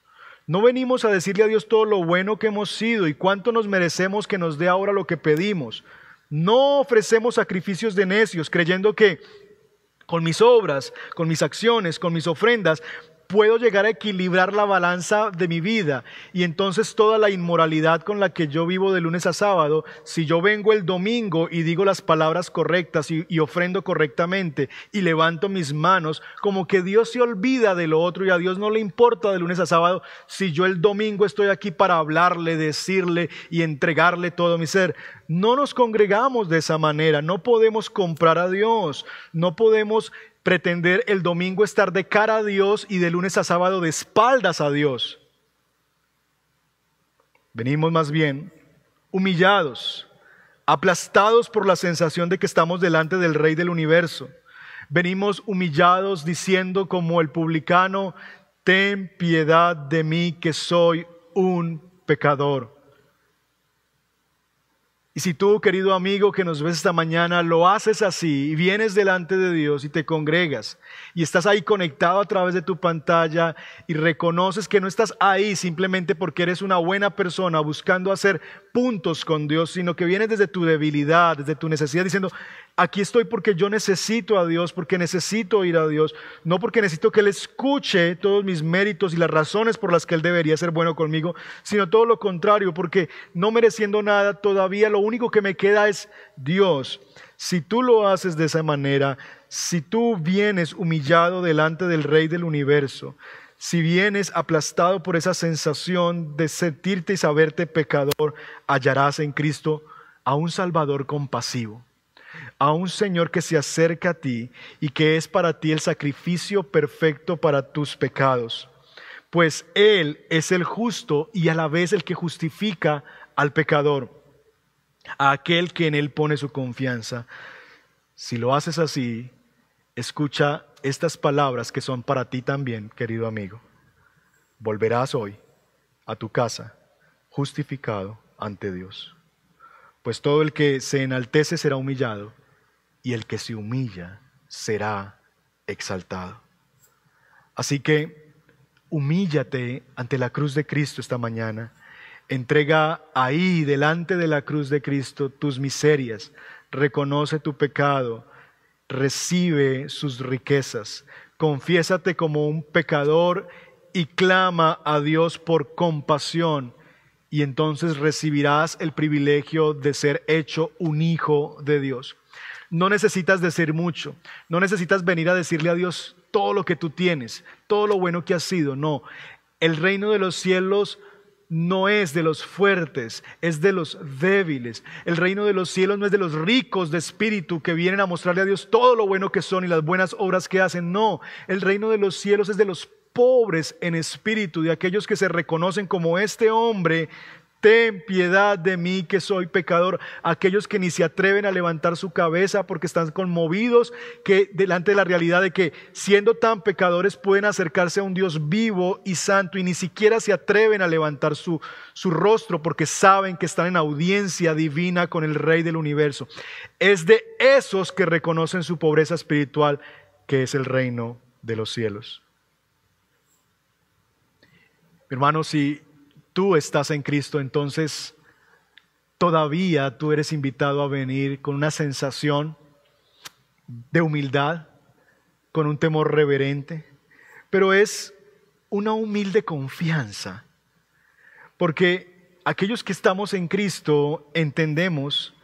No 0.47 0.63
venimos 0.63 1.05
a 1.05 1.11
decirle 1.11 1.43
a 1.43 1.47
Dios 1.47 1.67
todo 1.67 1.85
lo 1.85 2.03
bueno 2.03 2.39
que 2.39 2.47
hemos 2.47 2.71
sido 2.71 3.07
y 3.07 3.13
cuánto 3.13 3.51
nos 3.51 3.67
merecemos 3.67 4.25
que 4.25 4.39
nos 4.39 4.57
dé 4.57 4.67
ahora 4.67 4.93
lo 4.93 5.05
que 5.05 5.15
pedimos. 5.15 5.83
No 6.27 6.79
ofrecemos 6.79 7.35
sacrificios 7.35 7.93
de 7.93 8.07
necios 8.07 8.49
creyendo 8.49 8.95
que 8.95 9.19
con 10.07 10.23
mis 10.23 10.41
obras, 10.41 10.91
con 11.13 11.27
mis 11.27 11.43
acciones, 11.43 11.99
con 11.99 12.13
mis 12.13 12.25
ofrendas, 12.25 12.81
puedo 13.27 13.57
llegar 13.57 13.85
a 13.85 13.89
equilibrar 13.89 14.53
la 14.53 14.65
balanza 14.65 15.31
de 15.31 15.47
mi 15.47 15.61
vida 15.61 16.03
y 16.33 16.43
entonces 16.43 16.95
toda 16.95 17.17
la 17.17 17.29
inmoralidad 17.29 18.01
con 18.01 18.19
la 18.19 18.31
que 18.31 18.47
yo 18.47 18.65
vivo 18.65 18.93
de 18.93 19.01
lunes 19.01 19.25
a 19.25 19.33
sábado, 19.33 19.85
si 20.03 20.25
yo 20.25 20.41
vengo 20.41 20.73
el 20.73 20.85
domingo 20.85 21.47
y 21.49 21.63
digo 21.63 21.85
las 21.85 22.01
palabras 22.01 22.49
correctas 22.49 23.09
y, 23.11 23.25
ofrendo 23.39 23.83
correctamente 23.83 24.69
y 24.91 25.01
levanto 25.01 25.49
mis 25.49 25.73
manos, 25.73 26.21
como 26.41 26.67
que 26.67 26.81
Dios 26.81 27.11
se 27.11 27.21
olvida 27.21 27.75
de 27.75 27.87
lo 27.87 28.01
otro 28.01 28.25
y 28.25 28.29
a 28.29 28.37
Dios 28.37 28.57
no 28.57 28.69
le 28.69 28.79
importa 28.79 29.31
de 29.31 29.39
lunes 29.39 29.59
a 29.59 29.65
sábado 29.65 30.01
si 30.27 30.51
yo 30.51 30.65
el 30.65 30.81
domingo 30.81 31.25
estoy 31.25 31.49
aquí 31.49 31.71
para 31.71 31.97
hablarle, 31.97 32.57
decirle 32.57 33.29
y 33.49 33.61
entregarle 33.61 34.31
todo 34.31 34.57
mi 34.57 34.67
ser. 34.67 34.95
No 35.27 35.55
nos 35.55 35.73
congregamos 35.73 36.49
de 36.49 36.59
esa 36.59 36.77
manera, 36.77 37.21
no 37.21 37.43
podemos 37.43 37.89
comprar 37.89 38.37
a 38.37 38.49
Dios, 38.49 39.05
no 39.33 39.55
podemos 39.55 40.11
pretender 40.45 41.03
el 41.07 41.23
domingo 41.23 41.63
estar 41.63 41.91
de 41.91 42.07
cara 42.07 42.37
a 42.37 42.43
Dios 42.43 42.85
y 42.87 42.99
de 42.99 43.09
lunes 43.09 43.35
a 43.35 43.43
sábado 43.43 43.81
de 43.81 43.89
espaldas 43.89 44.61
a 44.61 44.69
Dios. 44.69 45.19
Venimos 47.51 47.91
más 47.91 48.11
bien 48.11 48.53
humillados, 49.09 50.07
aplastados 50.67 51.49
por 51.49 51.65
la 51.65 51.75
sensación 51.75 52.29
de 52.29 52.37
que 52.37 52.45
estamos 52.45 52.79
delante 52.79 53.17
del 53.17 53.33
Rey 53.33 53.55
del 53.55 53.71
universo. 53.71 54.29
Venimos 54.87 55.41
humillados 55.47 56.25
diciendo 56.25 56.87
como 56.87 57.21
el 57.21 57.31
publicano, 57.31 58.13
ten 58.63 59.11
piedad 59.17 59.75
de 59.75 60.03
mí 60.03 60.33
que 60.33 60.53
soy 60.53 61.07
un 61.33 61.81
pecador. 62.05 62.74
Y 65.17 65.21
si 65.21 65.33
tú, 65.33 65.61
querido 65.61 65.93
amigo 65.93 66.33
que 66.33 66.43
nos 66.43 66.61
ves 66.61 66.75
esta 66.75 66.91
mañana, 66.91 67.41
lo 67.41 67.69
haces 67.69 68.01
así 68.01 68.49
y 68.49 68.55
vienes 68.55 68.95
delante 68.95 69.37
de 69.37 69.53
Dios 69.53 69.85
y 69.85 69.89
te 69.89 70.05
congregas 70.05 70.77
y 71.13 71.23
estás 71.23 71.45
ahí 71.45 71.61
conectado 71.61 72.19
a 72.19 72.25
través 72.25 72.53
de 72.53 72.61
tu 72.61 72.75
pantalla 72.81 73.55
y 73.87 73.93
reconoces 73.93 74.67
que 74.67 74.81
no 74.81 74.89
estás 74.89 75.15
ahí 75.21 75.55
simplemente 75.55 76.15
porque 76.15 76.43
eres 76.43 76.61
una 76.61 76.75
buena 76.75 77.15
persona 77.15 77.61
buscando 77.61 78.11
hacer 78.11 78.41
puntos 78.73 79.23
con 79.23 79.47
Dios, 79.47 79.71
sino 79.71 79.95
que 79.95 80.03
vienes 80.03 80.27
desde 80.27 80.49
tu 80.49 80.65
debilidad, 80.65 81.37
desde 81.37 81.55
tu 81.55 81.69
necesidad, 81.69 82.03
diciendo, 82.03 82.29
Aquí 82.77 82.99
estoy 82.99 83.23
porque 83.23 83.55
yo 83.55 83.69
necesito 83.69 84.37
a 84.37 84.45
Dios, 84.45 84.73
porque 84.73 84.97
necesito 84.97 85.63
ir 85.63 85.77
a 85.77 85.87
Dios, 85.87 86.13
no 86.43 86.59
porque 86.59 86.81
necesito 86.81 87.09
que 87.09 87.21
Él 87.21 87.29
escuche 87.29 88.17
todos 88.17 88.43
mis 88.43 88.63
méritos 88.63 89.13
y 89.13 89.17
las 89.17 89.29
razones 89.29 89.77
por 89.77 89.93
las 89.93 90.05
que 90.05 90.15
Él 90.15 90.21
debería 90.21 90.57
ser 90.57 90.71
bueno 90.71 90.93
conmigo, 90.93 91.35
sino 91.63 91.89
todo 91.89 92.05
lo 92.05 92.19
contrario, 92.19 92.73
porque 92.73 93.07
no 93.33 93.49
mereciendo 93.49 94.03
nada, 94.03 94.33
todavía 94.33 94.89
lo 94.89 94.99
único 94.99 95.31
que 95.31 95.41
me 95.41 95.55
queda 95.55 95.87
es 95.87 96.09
Dios. 96.35 96.99
Si 97.37 97.61
tú 97.61 97.81
lo 97.81 98.09
haces 98.09 98.35
de 98.35 98.43
esa 98.43 98.61
manera, 98.61 99.17
si 99.47 99.81
tú 99.81 100.17
vienes 100.17 100.73
humillado 100.73 101.41
delante 101.41 101.87
del 101.87 102.03
Rey 102.03 102.27
del 102.27 102.43
universo, 102.43 103.15
si 103.57 103.81
vienes 103.81 104.33
aplastado 104.35 105.01
por 105.01 105.15
esa 105.15 105.33
sensación 105.33 106.35
de 106.35 106.49
sentirte 106.49 107.13
y 107.13 107.17
saberte 107.17 107.67
pecador, 107.67 108.33
hallarás 108.67 109.19
en 109.19 109.31
Cristo 109.31 109.81
a 110.25 110.35
un 110.35 110.51
Salvador 110.51 111.05
compasivo, 111.05 111.84
a 112.59 112.71
un 112.71 112.89
Señor 112.89 113.31
que 113.31 113.41
se 113.41 113.57
acerca 113.57 114.11
a 114.11 114.13
ti 114.13 114.51
y 114.79 114.89
que 114.89 115.17
es 115.17 115.27
para 115.27 115.59
ti 115.59 115.71
el 115.71 115.79
sacrificio 115.79 116.63
perfecto 116.63 117.37
para 117.37 117.71
tus 117.71 117.95
pecados. 117.95 118.69
Pues 119.29 119.65
Él 119.75 120.25
es 120.29 120.51
el 120.51 120.63
justo 120.63 121.29
y 121.33 121.49
a 121.49 121.55
la 121.55 121.67
vez 121.67 121.93
el 121.93 122.03
que 122.03 122.13
justifica 122.13 123.03
al 123.35 123.51
pecador, 123.53 124.09
a 125.17 125.31
aquel 125.31 125.73
que 125.73 125.87
en 125.87 125.95
Él 125.95 126.11
pone 126.11 126.37
su 126.37 126.49
confianza. 126.51 127.27
Si 128.13 128.37
lo 128.37 128.55
haces 128.55 128.79
así, 128.79 129.29
escucha 129.95 130.65
estas 130.83 131.17
palabras 131.17 131.71
que 131.71 131.81
son 131.81 132.03
para 132.03 132.29
ti 132.29 132.41
también, 132.41 132.89
querido 132.89 133.27
amigo. 133.27 133.59
Volverás 134.59 135.15
hoy 135.15 135.37
a 136.05 136.15
tu 136.15 136.29
casa 136.29 136.75
justificado 137.29 138.17
ante 138.37 138.71
Dios. 138.71 139.14
Pues 140.05 140.21
todo 140.21 140.43
el 140.43 140.53
que 140.53 140.81
se 140.81 141.01
enaltece 141.01 141.57
será 141.57 141.77
humillado 141.77 142.31
y 143.01 143.13
el 143.13 143.25
que 143.25 143.39
se 143.39 143.55
humilla 143.55 144.21
será 144.47 145.19
exaltado. 145.65 146.43
Así 147.55 147.79
que 147.79 148.31
humíllate 148.89 149.81
ante 149.95 150.19
la 150.19 150.29
cruz 150.29 150.53
de 150.53 150.63
Cristo 150.63 151.01
esta 151.01 151.17
mañana. 151.17 151.73
Entrega 152.29 153.01
ahí, 153.15 153.63
delante 153.63 154.15
de 154.15 154.27
la 154.27 154.43
cruz 154.43 154.69
de 154.69 154.83
Cristo, 154.83 155.31
tus 155.31 155.59
miserias. 155.59 156.31
Reconoce 156.69 157.39
tu 157.39 157.57
pecado 157.57 158.27
recibe 158.87 159.89
sus 159.89 160.19
riquezas. 160.19 161.03
Confiésate 161.37 162.15
como 162.15 162.47
un 162.47 162.61
pecador 162.61 163.47
y 163.91 164.05
clama 164.05 164.79
a 164.85 164.99
Dios 164.99 165.39
por 165.39 165.73
compasión 165.73 166.75
y 167.29 167.41
entonces 167.41 167.97
recibirás 167.97 168.77
el 168.79 168.91
privilegio 168.91 169.73
de 169.73 169.93
ser 169.93 170.23
hecho 170.27 170.71
un 170.79 171.01
hijo 171.01 171.57
de 171.63 171.79
Dios. 171.79 172.15
No 172.69 172.89
necesitas 172.89 173.41
decir 173.41 173.73
mucho, 173.73 174.15
no 174.49 174.59
necesitas 174.59 175.05
venir 175.05 175.29
a 175.29 175.35
decirle 175.35 175.69
a 175.69 175.75
Dios 175.75 176.15
todo 176.31 176.53
lo 176.53 176.65
que 176.65 176.75
tú 176.75 176.89
tienes, 176.89 177.43
todo 177.67 177.87
lo 177.87 177.99
bueno 177.99 178.25
que 178.25 178.33
has 178.33 178.43
sido, 178.43 178.75
no. 178.75 179.03
El 179.59 179.77
reino 179.77 180.11
de 180.11 180.19
los 180.19 180.35
cielos 180.35 180.99
no 181.47 181.89
es 181.89 182.13
de 182.13 182.23
los 182.23 182.45
fuertes, 182.45 183.23
es 183.41 183.61
de 183.61 183.71
los 183.71 183.97
débiles. 184.19 184.83
El 185.05 185.17
reino 185.17 185.45
de 185.45 185.53
los 185.53 185.69
cielos 185.69 185.99
no 185.99 186.05
es 186.05 186.11
de 186.11 186.17
los 186.17 186.33
ricos 186.33 186.91
de 186.91 186.97
espíritu 186.97 187.61
que 187.61 187.73
vienen 187.73 187.99
a 187.99 188.05
mostrarle 188.05 188.41
a 188.41 188.45
Dios 188.45 188.69
todo 188.71 188.95
lo 188.95 189.07
bueno 189.07 189.31
que 189.31 189.41
son 189.41 189.63
y 189.63 189.67
las 189.67 189.83
buenas 189.83 190.15
obras 190.17 190.49
que 190.49 190.61
hacen. 190.61 190.91
No, 190.91 191.21
el 191.47 191.61
reino 191.61 191.89
de 191.89 191.97
los 191.97 192.15
cielos 192.15 192.49
es 192.49 192.57
de 192.57 192.65
los 192.65 192.89
pobres 193.15 193.77
en 193.79 193.95
espíritu, 193.95 194.61
de 194.61 194.71
aquellos 194.71 195.07
que 195.07 195.15
se 195.15 195.29
reconocen 195.29 195.87
como 195.87 196.19
este 196.19 196.51
hombre 196.51 197.07
ten 197.61 198.03
piedad 198.05 198.59
de 198.59 198.77
mí 198.77 199.03
que 199.03 199.19
soy 199.19 199.47
pecador. 199.47 199.99
Aquellos 200.21 200.67
que 200.67 200.77
ni 200.77 200.91
se 200.91 201.03
atreven 201.03 201.47
a 201.47 201.51
levantar 201.51 201.97
su 201.97 202.11
cabeza 202.11 202.67
porque 202.67 202.85
están 202.85 203.09
conmovidos 203.09 203.91
que 204.23 204.51
delante 204.53 204.91
de 204.91 204.97
la 204.97 205.03
realidad 205.03 205.41
de 205.41 205.49
que 205.49 205.73
siendo 205.93 206.35
tan 206.35 206.61
pecadores 206.61 207.17
pueden 207.17 207.45
acercarse 207.45 208.01
a 208.01 208.03
un 208.03 208.13
Dios 208.13 208.49
vivo 208.49 209.01
y 209.03 209.15
santo 209.15 209.57
y 209.57 209.63
ni 209.63 209.73
siquiera 209.73 210.19
se 210.19 210.31
atreven 210.31 210.83
a 210.83 210.87
levantar 210.87 211.35
su, 211.35 211.59
su 211.93 212.11
rostro 212.11 212.61
porque 212.61 212.85
saben 212.85 213.35
que 213.35 213.47
están 213.47 213.65
en 213.65 213.77
audiencia 213.77 214.53
divina 214.53 215.07
con 215.07 215.23
el 215.23 215.33
Rey 215.33 215.63
del 215.63 215.77
universo. 215.77 216.27
Es 216.77 217.07
de 217.07 217.23
esos 217.39 217.91
que 217.91 218.05
reconocen 218.05 218.61
su 218.61 218.77
pobreza 218.77 219.15
espiritual 219.15 219.79
que 220.27 220.43
es 220.43 220.53
el 220.53 220.65
reino 220.65 221.17
de 221.41 221.55
los 221.55 221.71
cielos. 221.71 222.24
Hermanos, 225.07 225.49
si 225.49 225.83
tú 226.33 226.55
estás 226.55 226.89
en 226.89 227.03
Cristo, 227.03 227.39
entonces 227.39 228.15
todavía 229.19 229.99
tú 229.99 230.11
eres 230.11 230.33
invitado 230.33 230.81
a 230.81 230.87
venir 230.87 231.41
con 231.41 231.53
una 231.53 231.69
sensación 231.69 232.57
de 233.67 234.01
humildad, 234.01 234.67
con 235.51 235.67
un 235.67 235.77
temor 235.77 236.13
reverente, 236.15 236.85
pero 237.51 237.71
es 237.71 238.15
una 238.69 238.93
humilde 238.93 239.45
confianza, 239.45 240.43
porque 241.55 242.39
aquellos 242.43 242.83
que 242.83 242.91
estamos 242.91 243.35
en 243.35 243.47
Cristo 243.47 244.31
entendemos 244.33 245.35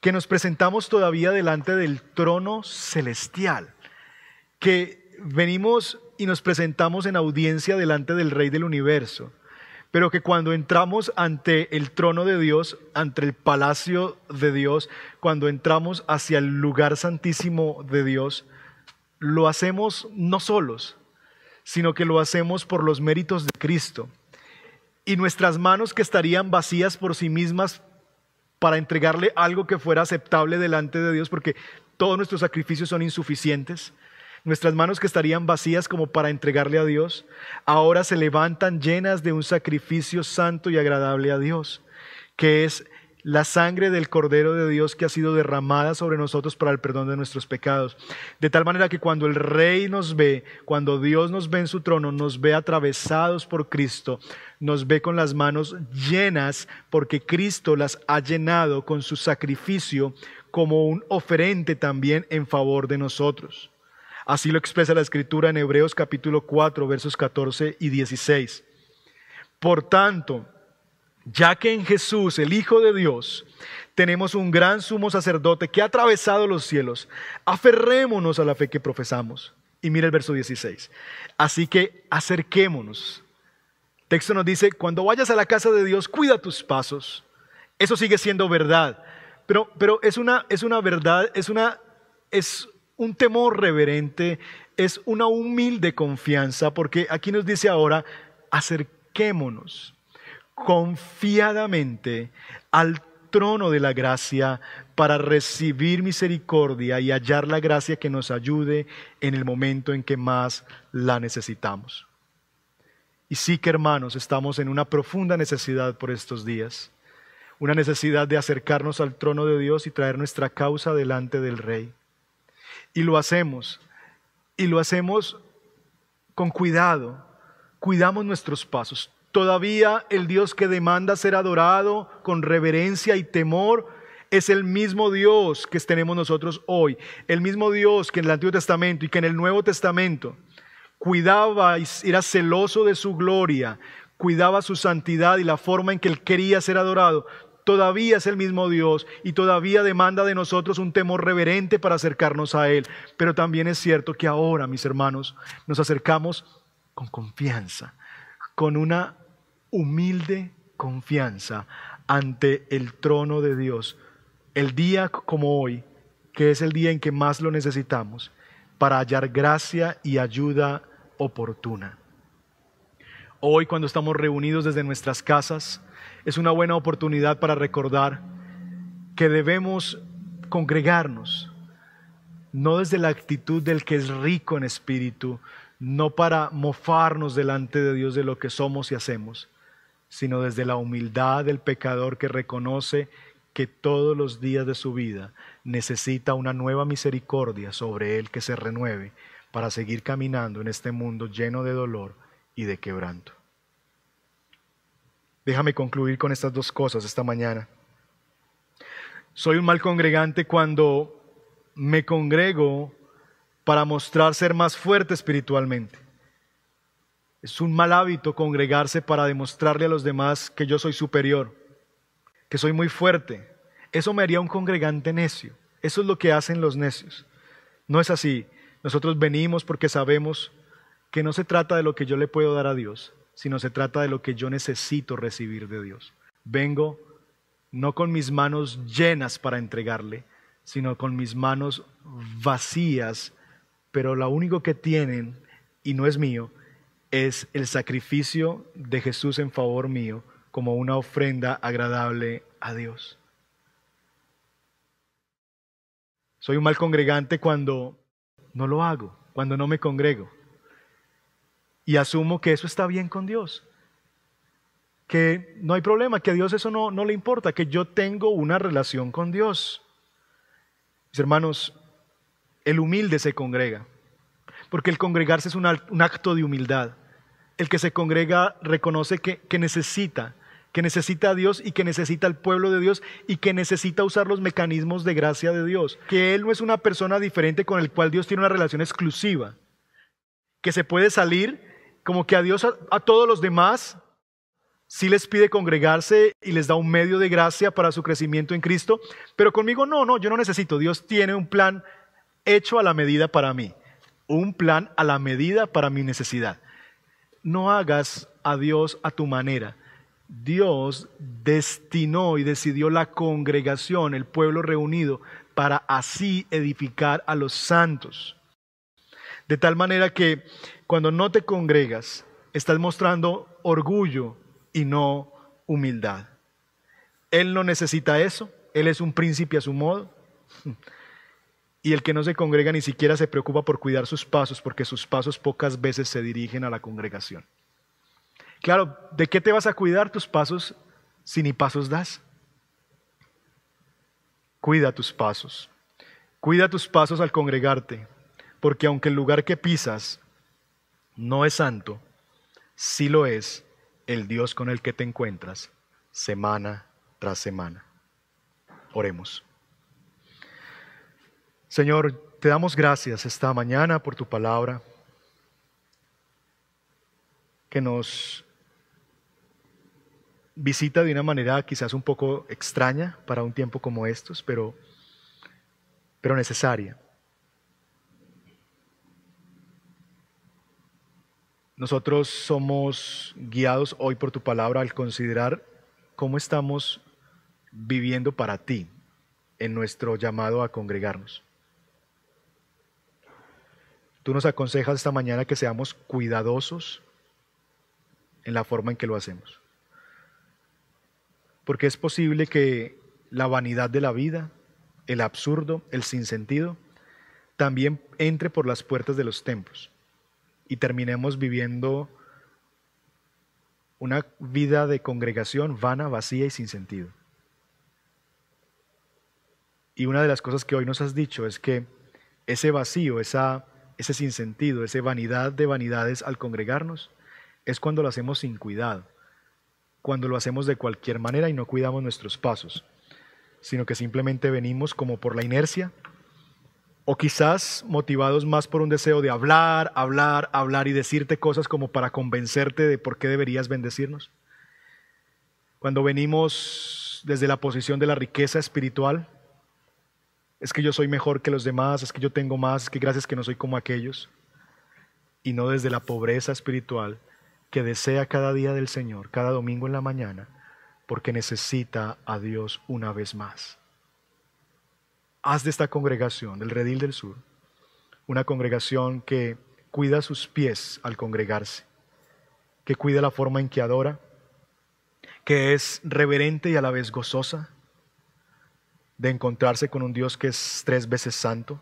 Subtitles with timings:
[0.00, 3.72] que nos presentamos todavía delante del trono celestial,
[4.58, 9.32] que venimos y nos presentamos en audiencia delante del Rey del universo
[9.94, 14.90] pero que cuando entramos ante el trono de Dios, ante el palacio de Dios,
[15.20, 18.44] cuando entramos hacia el lugar santísimo de Dios,
[19.20, 20.96] lo hacemos no solos,
[21.62, 24.08] sino que lo hacemos por los méritos de Cristo.
[25.04, 27.80] Y nuestras manos que estarían vacías por sí mismas
[28.58, 31.54] para entregarle algo que fuera aceptable delante de Dios, porque
[31.98, 33.92] todos nuestros sacrificios son insuficientes,
[34.44, 37.24] Nuestras manos que estarían vacías como para entregarle a Dios,
[37.64, 41.80] ahora se levantan llenas de un sacrificio santo y agradable a Dios,
[42.36, 42.84] que es
[43.22, 47.08] la sangre del Cordero de Dios que ha sido derramada sobre nosotros para el perdón
[47.08, 47.96] de nuestros pecados.
[48.38, 51.80] De tal manera que cuando el Rey nos ve, cuando Dios nos ve en su
[51.80, 54.20] trono, nos ve atravesados por Cristo,
[54.60, 60.12] nos ve con las manos llenas porque Cristo las ha llenado con su sacrificio
[60.50, 63.70] como un oferente también en favor de nosotros.
[64.26, 68.64] Así lo expresa la escritura en Hebreos capítulo 4, versos 14 y 16.
[69.58, 70.48] Por tanto,
[71.26, 73.44] ya que en Jesús, el Hijo de Dios,
[73.94, 77.08] tenemos un gran sumo sacerdote que ha atravesado los cielos,
[77.44, 79.54] aferrémonos a la fe que profesamos.
[79.82, 80.90] Y mira el verso 16.
[81.36, 83.22] Así que acerquémonos.
[84.08, 87.24] Texto nos dice, cuando vayas a la casa de Dios, cuida tus pasos.
[87.78, 89.02] Eso sigue siendo verdad.
[89.44, 91.78] Pero, pero es, una, es una verdad, es una,
[92.30, 94.38] es un temor reverente,
[94.76, 98.04] es una humilde confianza, porque aquí nos dice ahora,
[98.50, 99.94] acerquémonos
[100.54, 102.30] confiadamente
[102.70, 104.60] al trono de la gracia
[104.94, 108.86] para recibir misericordia y hallar la gracia que nos ayude
[109.20, 112.06] en el momento en que más la necesitamos.
[113.28, 116.92] Y sí que hermanos, estamos en una profunda necesidad por estos días,
[117.58, 121.92] una necesidad de acercarnos al trono de Dios y traer nuestra causa delante del Rey.
[122.94, 123.80] Y lo hacemos.
[124.56, 125.36] Y lo hacemos
[126.34, 127.26] con cuidado.
[127.80, 129.10] Cuidamos nuestros pasos.
[129.32, 133.88] Todavía el Dios que demanda ser adorado con reverencia y temor
[134.30, 136.96] es el mismo Dios que tenemos nosotros hoy.
[137.26, 140.36] El mismo Dios que en el Antiguo Testamento y que en el Nuevo Testamento
[140.98, 143.78] cuidaba y era celoso de su gloria,
[144.16, 147.26] cuidaba su santidad y la forma en que él quería ser adorado
[147.64, 152.54] todavía es el mismo Dios y todavía demanda de nosotros un temor reverente para acercarnos
[152.54, 152.86] a Él.
[153.16, 155.34] Pero también es cierto que ahora, mis hermanos,
[155.66, 156.62] nos acercamos
[156.94, 157.94] con confianza,
[158.54, 159.16] con una
[159.70, 161.66] humilde confianza
[162.06, 163.98] ante el trono de Dios.
[164.54, 165.82] El día como hoy,
[166.32, 168.30] que es el día en que más lo necesitamos,
[168.78, 170.82] para hallar gracia y ayuda
[171.16, 171.98] oportuna.
[173.40, 175.80] Hoy cuando estamos reunidos desde nuestras casas,
[176.24, 178.20] es una buena oportunidad para recordar
[179.16, 180.00] que debemos
[180.48, 181.50] congregarnos,
[182.52, 185.38] no desde la actitud del que es rico en espíritu,
[185.78, 189.48] no para mofarnos delante de Dios de lo que somos y hacemos,
[190.08, 193.08] sino desde la humildad del pecador que reconoce
[193.52, 198.56] que todos los días de su vida necesita una nueva misericordia sobre él que se
[198.56, 199.12] renueve
[199.52, 202.14] para seguir caminando en este mundo lleno de dolor
[202.56, 203.32] y de quebranto.
[205.44, 207.68] Déjame concluir con estas dos cosas esta mañana.
[209.34, 211.20] Soy un mal congregante cuando
[211.74, 212.94] me congrego
[213.64, 215.98] para mostrar ser más fuerte espiritualmente.
[217.42, 221.54] Es un mal hábito congregarse para demostrarle a los demás que yo soy superior,
[222.48, 223.46] que soy muy fuerte.
[223.92, 225.52] Eso me haría un congregante necio.
[225.82, 227.26] Eso es lo que hacen los necios.
[227.86, 228.46] No es así.
[228.82, 230.52] Nosotros venimos porque sabemos
[231.10, 233.70] que no se trata de lo que yo le puedo dar a Dios, sino se
[233.70, 236.12] trata de lo que yo necesito recibir de Dios.
[236.44, 236.98] Vengo
[237.70, 240.24] no con mis manos llenas para entregarle,
[240.62, 241.84] sino con mis manos
[242.42, 243.32] vacías,
[243.90, 245.36] pero lo único que tienen,
[245.82, 246.50] y no es mío,
[247.10, 253.18] es el sacrificio de Jesús en favor mío como una ofrenda agradable a Dios.
[256.38, 257.98] Soy un mal congregante cuando
[258.52, 260.30] no lo hago, cuando no me congrego
[261.84, 263.64] y asumo que eso está bien con Dios.
[265.06, 268.30] Que no hay problema, que a Dios eso no, no le importa, que yo tengo
[268.30, 269.82] una relación con Dios.
[271.12, 271.74] Mis hermanos,
[272.64, 273.86] el humilde se congrega,
[274.70, 276.92] porque el congregarse es un, acto de humildad.
[277.58, 280.34] El que se congrega reconoce que, que necesita,
[280.72, 284.26] que necesita a Dios y que necesita al pueblo de Dios y que necesita usar
[284.26, 285.98] los mecanismos de gracia de Dios.
[286.08, 289.54] Que Él no es una persona diferente con el cual Dios tiene una relación exclusiva.
[290.62, 291.73] Que se puede salir
[292.04, 293.96] como que a Dios, a, todos los demás,
[294.86, 298.60] sí les pide congregarse y les da un medio de gracia para su crecimiento en
[298.60, 299.00] Cristo,
[299.36, 300.78] pero conmigo no, no, yo no necesito.
[300.78, 301.82] Dios tiene un plan
[302.44, 303.74] hecho a la medida para mí,
[304.26, 306.60] un plan a la medida para mi necesidad.
[307.42, 309.76] No hagas a Dios a tu manera.
[310.28, 315.20] Dios destinó y decidió la congregación, el pueblo reunido,
[315.54, 318.36] para así edificar a los santos.
[319.48, 320.44] De tal manera que
[320.86, 324.36] cuando no te congregas, estás mostrando orgullo
[324.72, 325.32] y no
[325.66, 326.28] humildad.
[327.30, 330.10] Él no necesita eso, Él es un príncipe a su modo.
[331.82, 334.86] Y el que no se congrega ni siquiera se preocupa por cuidar sus pasos, porque
[334.86, 337.44] sus pasos pocas veces se dirigen a la congregación.
[338.62, 340.74] Claro, ¿de qué te vas a cuidar tus pasos
[341.24, 342.22] si ni pasos das?
[344.60, 345.68] Cuida tus pasos.
[346.40, 348.08] Cuida tus pasos al congregarte
[348.64, 350.18] porque aunque el lugar que pisas
[351.16, 352.00] no es santo,
[352.74, 353.62] sí lo es
[354.06, 355.70] el Dios con el que te encuentras
[356.10, 356.86] semana
[357.18, 357.84] tras semana.
[358.94, 359.44] Oremos.
[361.68, 364.80] Señor, te damos gracias esta mañana por tu palabra
[367.68, 368.46] que nos
[370.54, 374.74] visita de una manera quizás un poco extraña para un tiempo como estos, pero,
[376.22, 376.96] pero necesaria.
[381.76, 385.64] Nosotros somos guiados hoy por tu palabra al considerar
[386.14, 387.00] cómo estamos
[387.72, 388.86] viviendo para ti
[389.58, 391.42] en nuestro llamado a congregarnos.
[394.22, 397.02] Tú nos aconsejas esta mañana que seamos cuidadosos
[398.44, 399.60] en la forma en que lo hacemos.
[401.64, 403.00] Porque es posible que
[403.30, 404.52] la vanidad de la vida,
[405.08, 406.76] el absurdo, el sinsentido,
[407.56, 409.90] también entre por las puertas de los templos
[410.74, 412.08] y terminemos viviendo
[414.00, 417.10] una vida de congregación vana, vacía y sin sentido.
[419.94, 421.86] Y una de las cosas que hoy nos has dicho es que
[422.48, 423.66] ese vacío, esa,
[423.98, 427.12] ese sinsentido, esa vanidad de vanidades al congregarnos,
[427.66, 429.06] es cuando lo hacemos sin cuidado,
[430.02, 432.84] cuando lo hacemos de cualquier manera y no cuidamos nuestros pasos,
[433.60, 435.92] sino que simplemente venimos como por la inercia
[437.04, 441.88] o quizás motivados más por un deseo de hablar, hablar, hablar y decirte cosas como
[441.88, 444.30] para convencerte de por qué deberías bendecirnos.
[445.78, 449.26] Cuando venimos desde la posición de la riqueza espiritual.
[450.60, 452.98] Es que yo soy mejor que los demás, es que yo tengo más, es que
[452.98, 454.30] gracias que no soy como aquellos.
[455.42, 457.18] Y no desde la pobreza espiritual
[457.70, 460.48] que desea cada día del Señor, cada domingo en la mañana,
[461.06, 463.78] porque necesita a Dios una vez más.
[465.46, 467.36] Haz de esta congregación, del Redil del Sur,
[468.26, 469.58] una congregación que
[469.90, 471.84] cuida sus pies al congregarse,
[472.86, 474.18] que cuida la forma en que adora,
[475.44, 477.68] que es reverente y a la vez gozosa
[479.18, 481.78] de encontrarse con un Dios que es tres veces santo,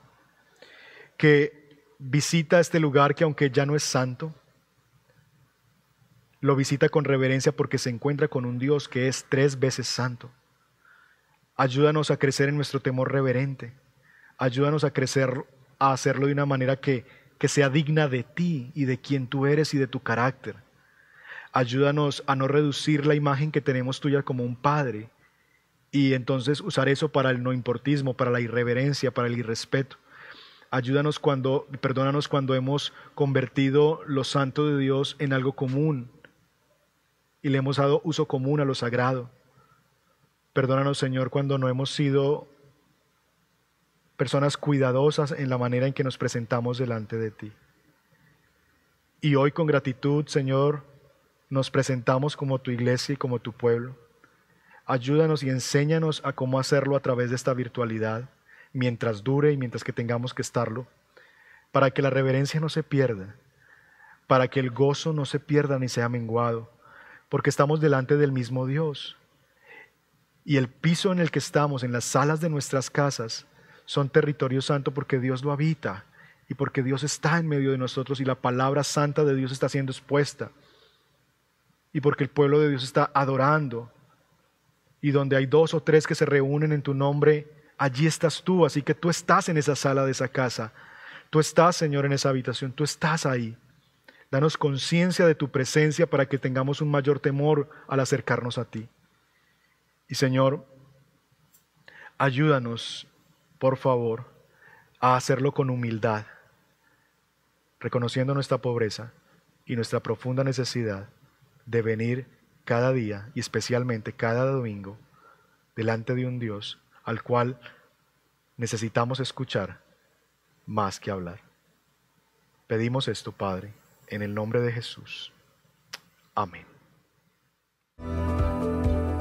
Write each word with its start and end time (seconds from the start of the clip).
que 1.16 1.84
visita 2.00 2.58
este 2.58 2.80
lugar 2.80 3.14
que 3.14 3.22
aunque 3.22 3.48
ya 3.48 3.64
no 3.64 3.76
es 3.76 3.84
santo, 3.84 4.34
lo 6.40 6.56
visita 6.56 6.88
con 6.88 7.04
reverencia 7.04 7.52
porque 7.52 7.78
se 7.78 7.90
encuentra 7.90 8.26
con 8.26 8.44
un 8.44 8.58
Dios 8.58 8.88
que 8.88 9.06
es 9.06 9.24
tres 9.28 9.60
veces 9.60 9.86
santo. 9.86 10.32
Ayúdanos 11.56 12.10
a 12.10 12.16
crecer 12.16 12.48
en 12.48 12.56
nuestro 12.56 12.80
temor 12.80 13.12
reverente. 13.12 13.72
Ayúdanos 14.38 14.84
a 14.84 14.92
crecer, 14.92 15.44
a 15.78 15.92
hacerlo 15.92 16.26
de 16.26 16.32
una 16.32 16.46
manera 16.46 16.76
que, 16.76 17.04
que 17.38 17.48
sea 17.48 17.68
digna 17.68 18.08
de 18.08 18.22
ti 18.22 18.72
y 18.74 18.84
de 18.84 18.98
quien 18.98 19.26
tú 19.26 19.46
eres 19.46 19.74
y 19.74 19.78
de 19.78 19.86
tu 19.86 20.00
carácter. 20.00 20.56
Ayúdanos 21.52 22.24
a 22.26 22.34
no 22.34 22.48
reducir 22.48 23.04
la 23.04 23.14
imagen 23.14 23.52
que 23.52 23.60
tenemos 23.60 24.00
tuya 24.00 24.22
como 24.22 24.44
un 24.44 24.56
padre 24.56 25.10
y 25.90 26.14
entonces 26.14 26.62
usar 26.62 26.88
eso 26.88 27.10
para 27.10 27.30
el 27.30 27.42
no 27.42 27.52
importismo, 27.52 28.14
para 28.14 28.30
la 28.30 28.40
irreverencia, 28.40 29.12
para 29.12 29.28
el 29.28 29.38
irrespeto. 29.38 29.98
Ayúdanos 30.70 31.18
cuando, 31.18 31.68
perdónanos 31.82 32.28
cuando 32.28 32.54
hemos 32.54 32.94
convertido 33.14 34.00
lo 34.06 34.24
santo 34.24 34.66
de 34.66 34.78
Dios 34.78 35.16
en 35.18 35.34
algo 35.34 35.52
común 35.52 36.10
y 37.42 37.50
le 37.50 37.58
hemos 37.58 37.76
dado 37.76 38.00
uso 38.04 38.26
común 38.26 38.60
a 38.60 38.64
lo 38.64 38.74
sagrado. 38.74 39.30
Perdónanos, 40.52 40.98
Señor, 40.98 41.30
cuando 41.30 41.56
no 41.56 41.68
hemos 41.68 41.90
sido 41.90 42.46
personas 44.16 44.56
cuidadosas 44.56 45.32
en 45.32 45.48
la 45.48 45.56
manera 45.56 45.86
en 45.86 45.94
que 45.94 46.04
nos 46.04 46.18
presentamos 46.18 46.78
delante 46.78 47.16
de 47.16 47.30
ti. 47.30 47.52
Y 49.22 49.34
hoy 49.36 49.52
con 49.52 49.66
gratitud, 49.66 50.26
Señor, 50.26 50.84
nos 51.48 51.70
presentamos 51.70 52.36
como 52.36 52.58
tu 52.58 52.70
iglesia 52.70 53.14
y 53.14 53.16
como 53.16 53.38
tu 53.38 53.52
pueblo. 53.52 53.96
Ayúdanos 54.84 55.42
y 55.42 55.48
enséñanos 55.48 56.20
a 56.24 56.32
cómo 56.32 56.58
hacerlo 56.58 56.96
a 56.96 57.00
través 57.00 57.30
de 57.30 57.36
esta 57.36 57.54
virtualidad, 57.54 58.28
mientras 58.72 59.22
dure 59.24 59.52
y 59.52 59.56
mientras 59.56 59.84
que 59.84 59.92
tengamos 59.92 60.34
que 60.34 60.42
estarlo, 60.42 60.86
para 61.70 61.90
que 61.92 62.02
la 62.02 62.10
reverencia 62.10 62.60
no 62.60 62.68
se 62.68 62.82
pierda, 62.82 63.36
para 64.26 64.48
que 64.48 64.60
el 64.60 64.70
gozo 64.70 65.12
no 65.12 65.24
se 65.24 65.40
pierda 65.40 65.78
ni 65.78 65.88
sea 65.88 66.08
menguado, 66.08 66.70
porque 67.28 67.48
estamos 67.48 67.80
delante 67.80 68.16
del 68.16 68.32
mismo 68.32 68.66
Dios. 68.66 69.16
Y 70.44 70.56
el 70.56 70.68
piso 70.68 71.12
en 71.12 71.20
el 71.20 71.30
que 71.30 71.38
estamos, 71.38 71.84
en 71.84 71.92
las 71.92 72.04
salas 72.04 72.40
de 72.40 72.48
nuestras 72.48 72.90
casas, 72.90 73.46
son 73.84 74.08
territorio 74.08 74.62
santo 74.62 74.92
porque 74.92 75.18
Dios 75.18 75.44
lo 75.44 75.52
habita 75.52 76.04
y 76.48 76.54
porque 76.54 76.82
Dios 76.82 77.02
está 77.04 77.38
en 77.38 77.48
medio 77.48 77.70
de 77.70 77.78
nosotros 77.78 78.20
y 78.20 78.24
la 78.24 78.34
palabra 78.34 78.84
santa 78.84 79.24
de 79.24 79.34
Dios 79.34 79.52
está 79.52 79.68
siendo 79.68 79.92
expuesta 79.92 80.50
y 81.92 82.00
porque 82.00 82.24
el 82.24 82.30
pueblo 82.30 82.58
de 82.58 82.70
Dios 82.70 82.84
está 82.84 83.10
adorando. 83.14 83.90
Y 85.00 85.10
donde 85.10 85.36
hay 85.36 85.46
dos 85.46 85.74
o 85.74 85.82
tres 85.82 86.06
que 86.06 86.14
se 86.14 86.24
reúnen 86.24 86.72
en 86.72 86.82
tu 86.82 86.94
nombre, 86.94 87.50
allí 87.76 88.06
estás 88.06 88.42
tú. 88.42 88.64
Así 88.64 88.82
que 88.82 88.94
tú 88.94 89.10
estás 89.10 89.48
en 89.48 89.58
esa 89.58 89.76
sala 89.76 90.04
de 90.04 90.12
esa 90.12 90.28
casa. 90.28 90.72
Tú 91.28 91.40
estás, 91.40 91.76
Señor, 91.76 92.06
en 92.06 92.12
esa 92.12 92.28
habitación. 92.28 92.72
Tú 92.72 92.84
estás 92.84 93.26
ahí. 93.26 93.56
Danos 94.30 94.56
conciencia 94.56 95.26
de 95.26 95.34
tu 95.34 95.50
presencia 95.50 96.06
para 96.06 96.26
que 96.26 96.38
tengamos 96.38 96.80
un 96.80 96.90
mayor 96.90 97.20
temor 97.20 97.68
al 97.88 98.00
acercarnos 98.00 98.58
a 98.58 98.64
ti. 98.64 98.88
Y 100.12 100.14
Señor, 100.14 100.66
ayúdanos, 102.18 103.06
por 103.58 103.78
favor, 103.78 104.26
a 105.00 105.16
hacerlo 105.16 105.52
con 105.52 105.70
humildad, 105.70 106.26
reconociendo 107.80 108.34
nuestra 108.34 108.58
pobreza 108.58 109.14
y 109.64 109.74
nuestra 109.74 110.00
profunda 110.00 110.44
necesidad 110.44 111.08
de 111.64 111.80
venir 111.80 112.26
cada 112.66 112.92
día 112.92 113.30
y 113.34 113.40
especialmente 113.40 114.12
cada 114.12 114.44
domingo 114.44 114.98
delante 115.76 116.14
de 116.14 116.26
un 116.26 116.38
Dios 116.38 116.78
al 117.04 117.22
cual 117.22 117.58
necesitamos 118.58 119.18
escuchar 119.18 119.80
más 120.66 121.00
que 121.00 121.10
hablar. 121.10 121.40
Pedimos 122.66 123.08
esto, 123.08 123.32
Padre, 123.32 123.72
en 124.08 124.20
el 124.20 124.34
nombre 124.34 124.60
de 124.60 124.72
Jesús. 124.72 125.32
Amén. 126.34 126.66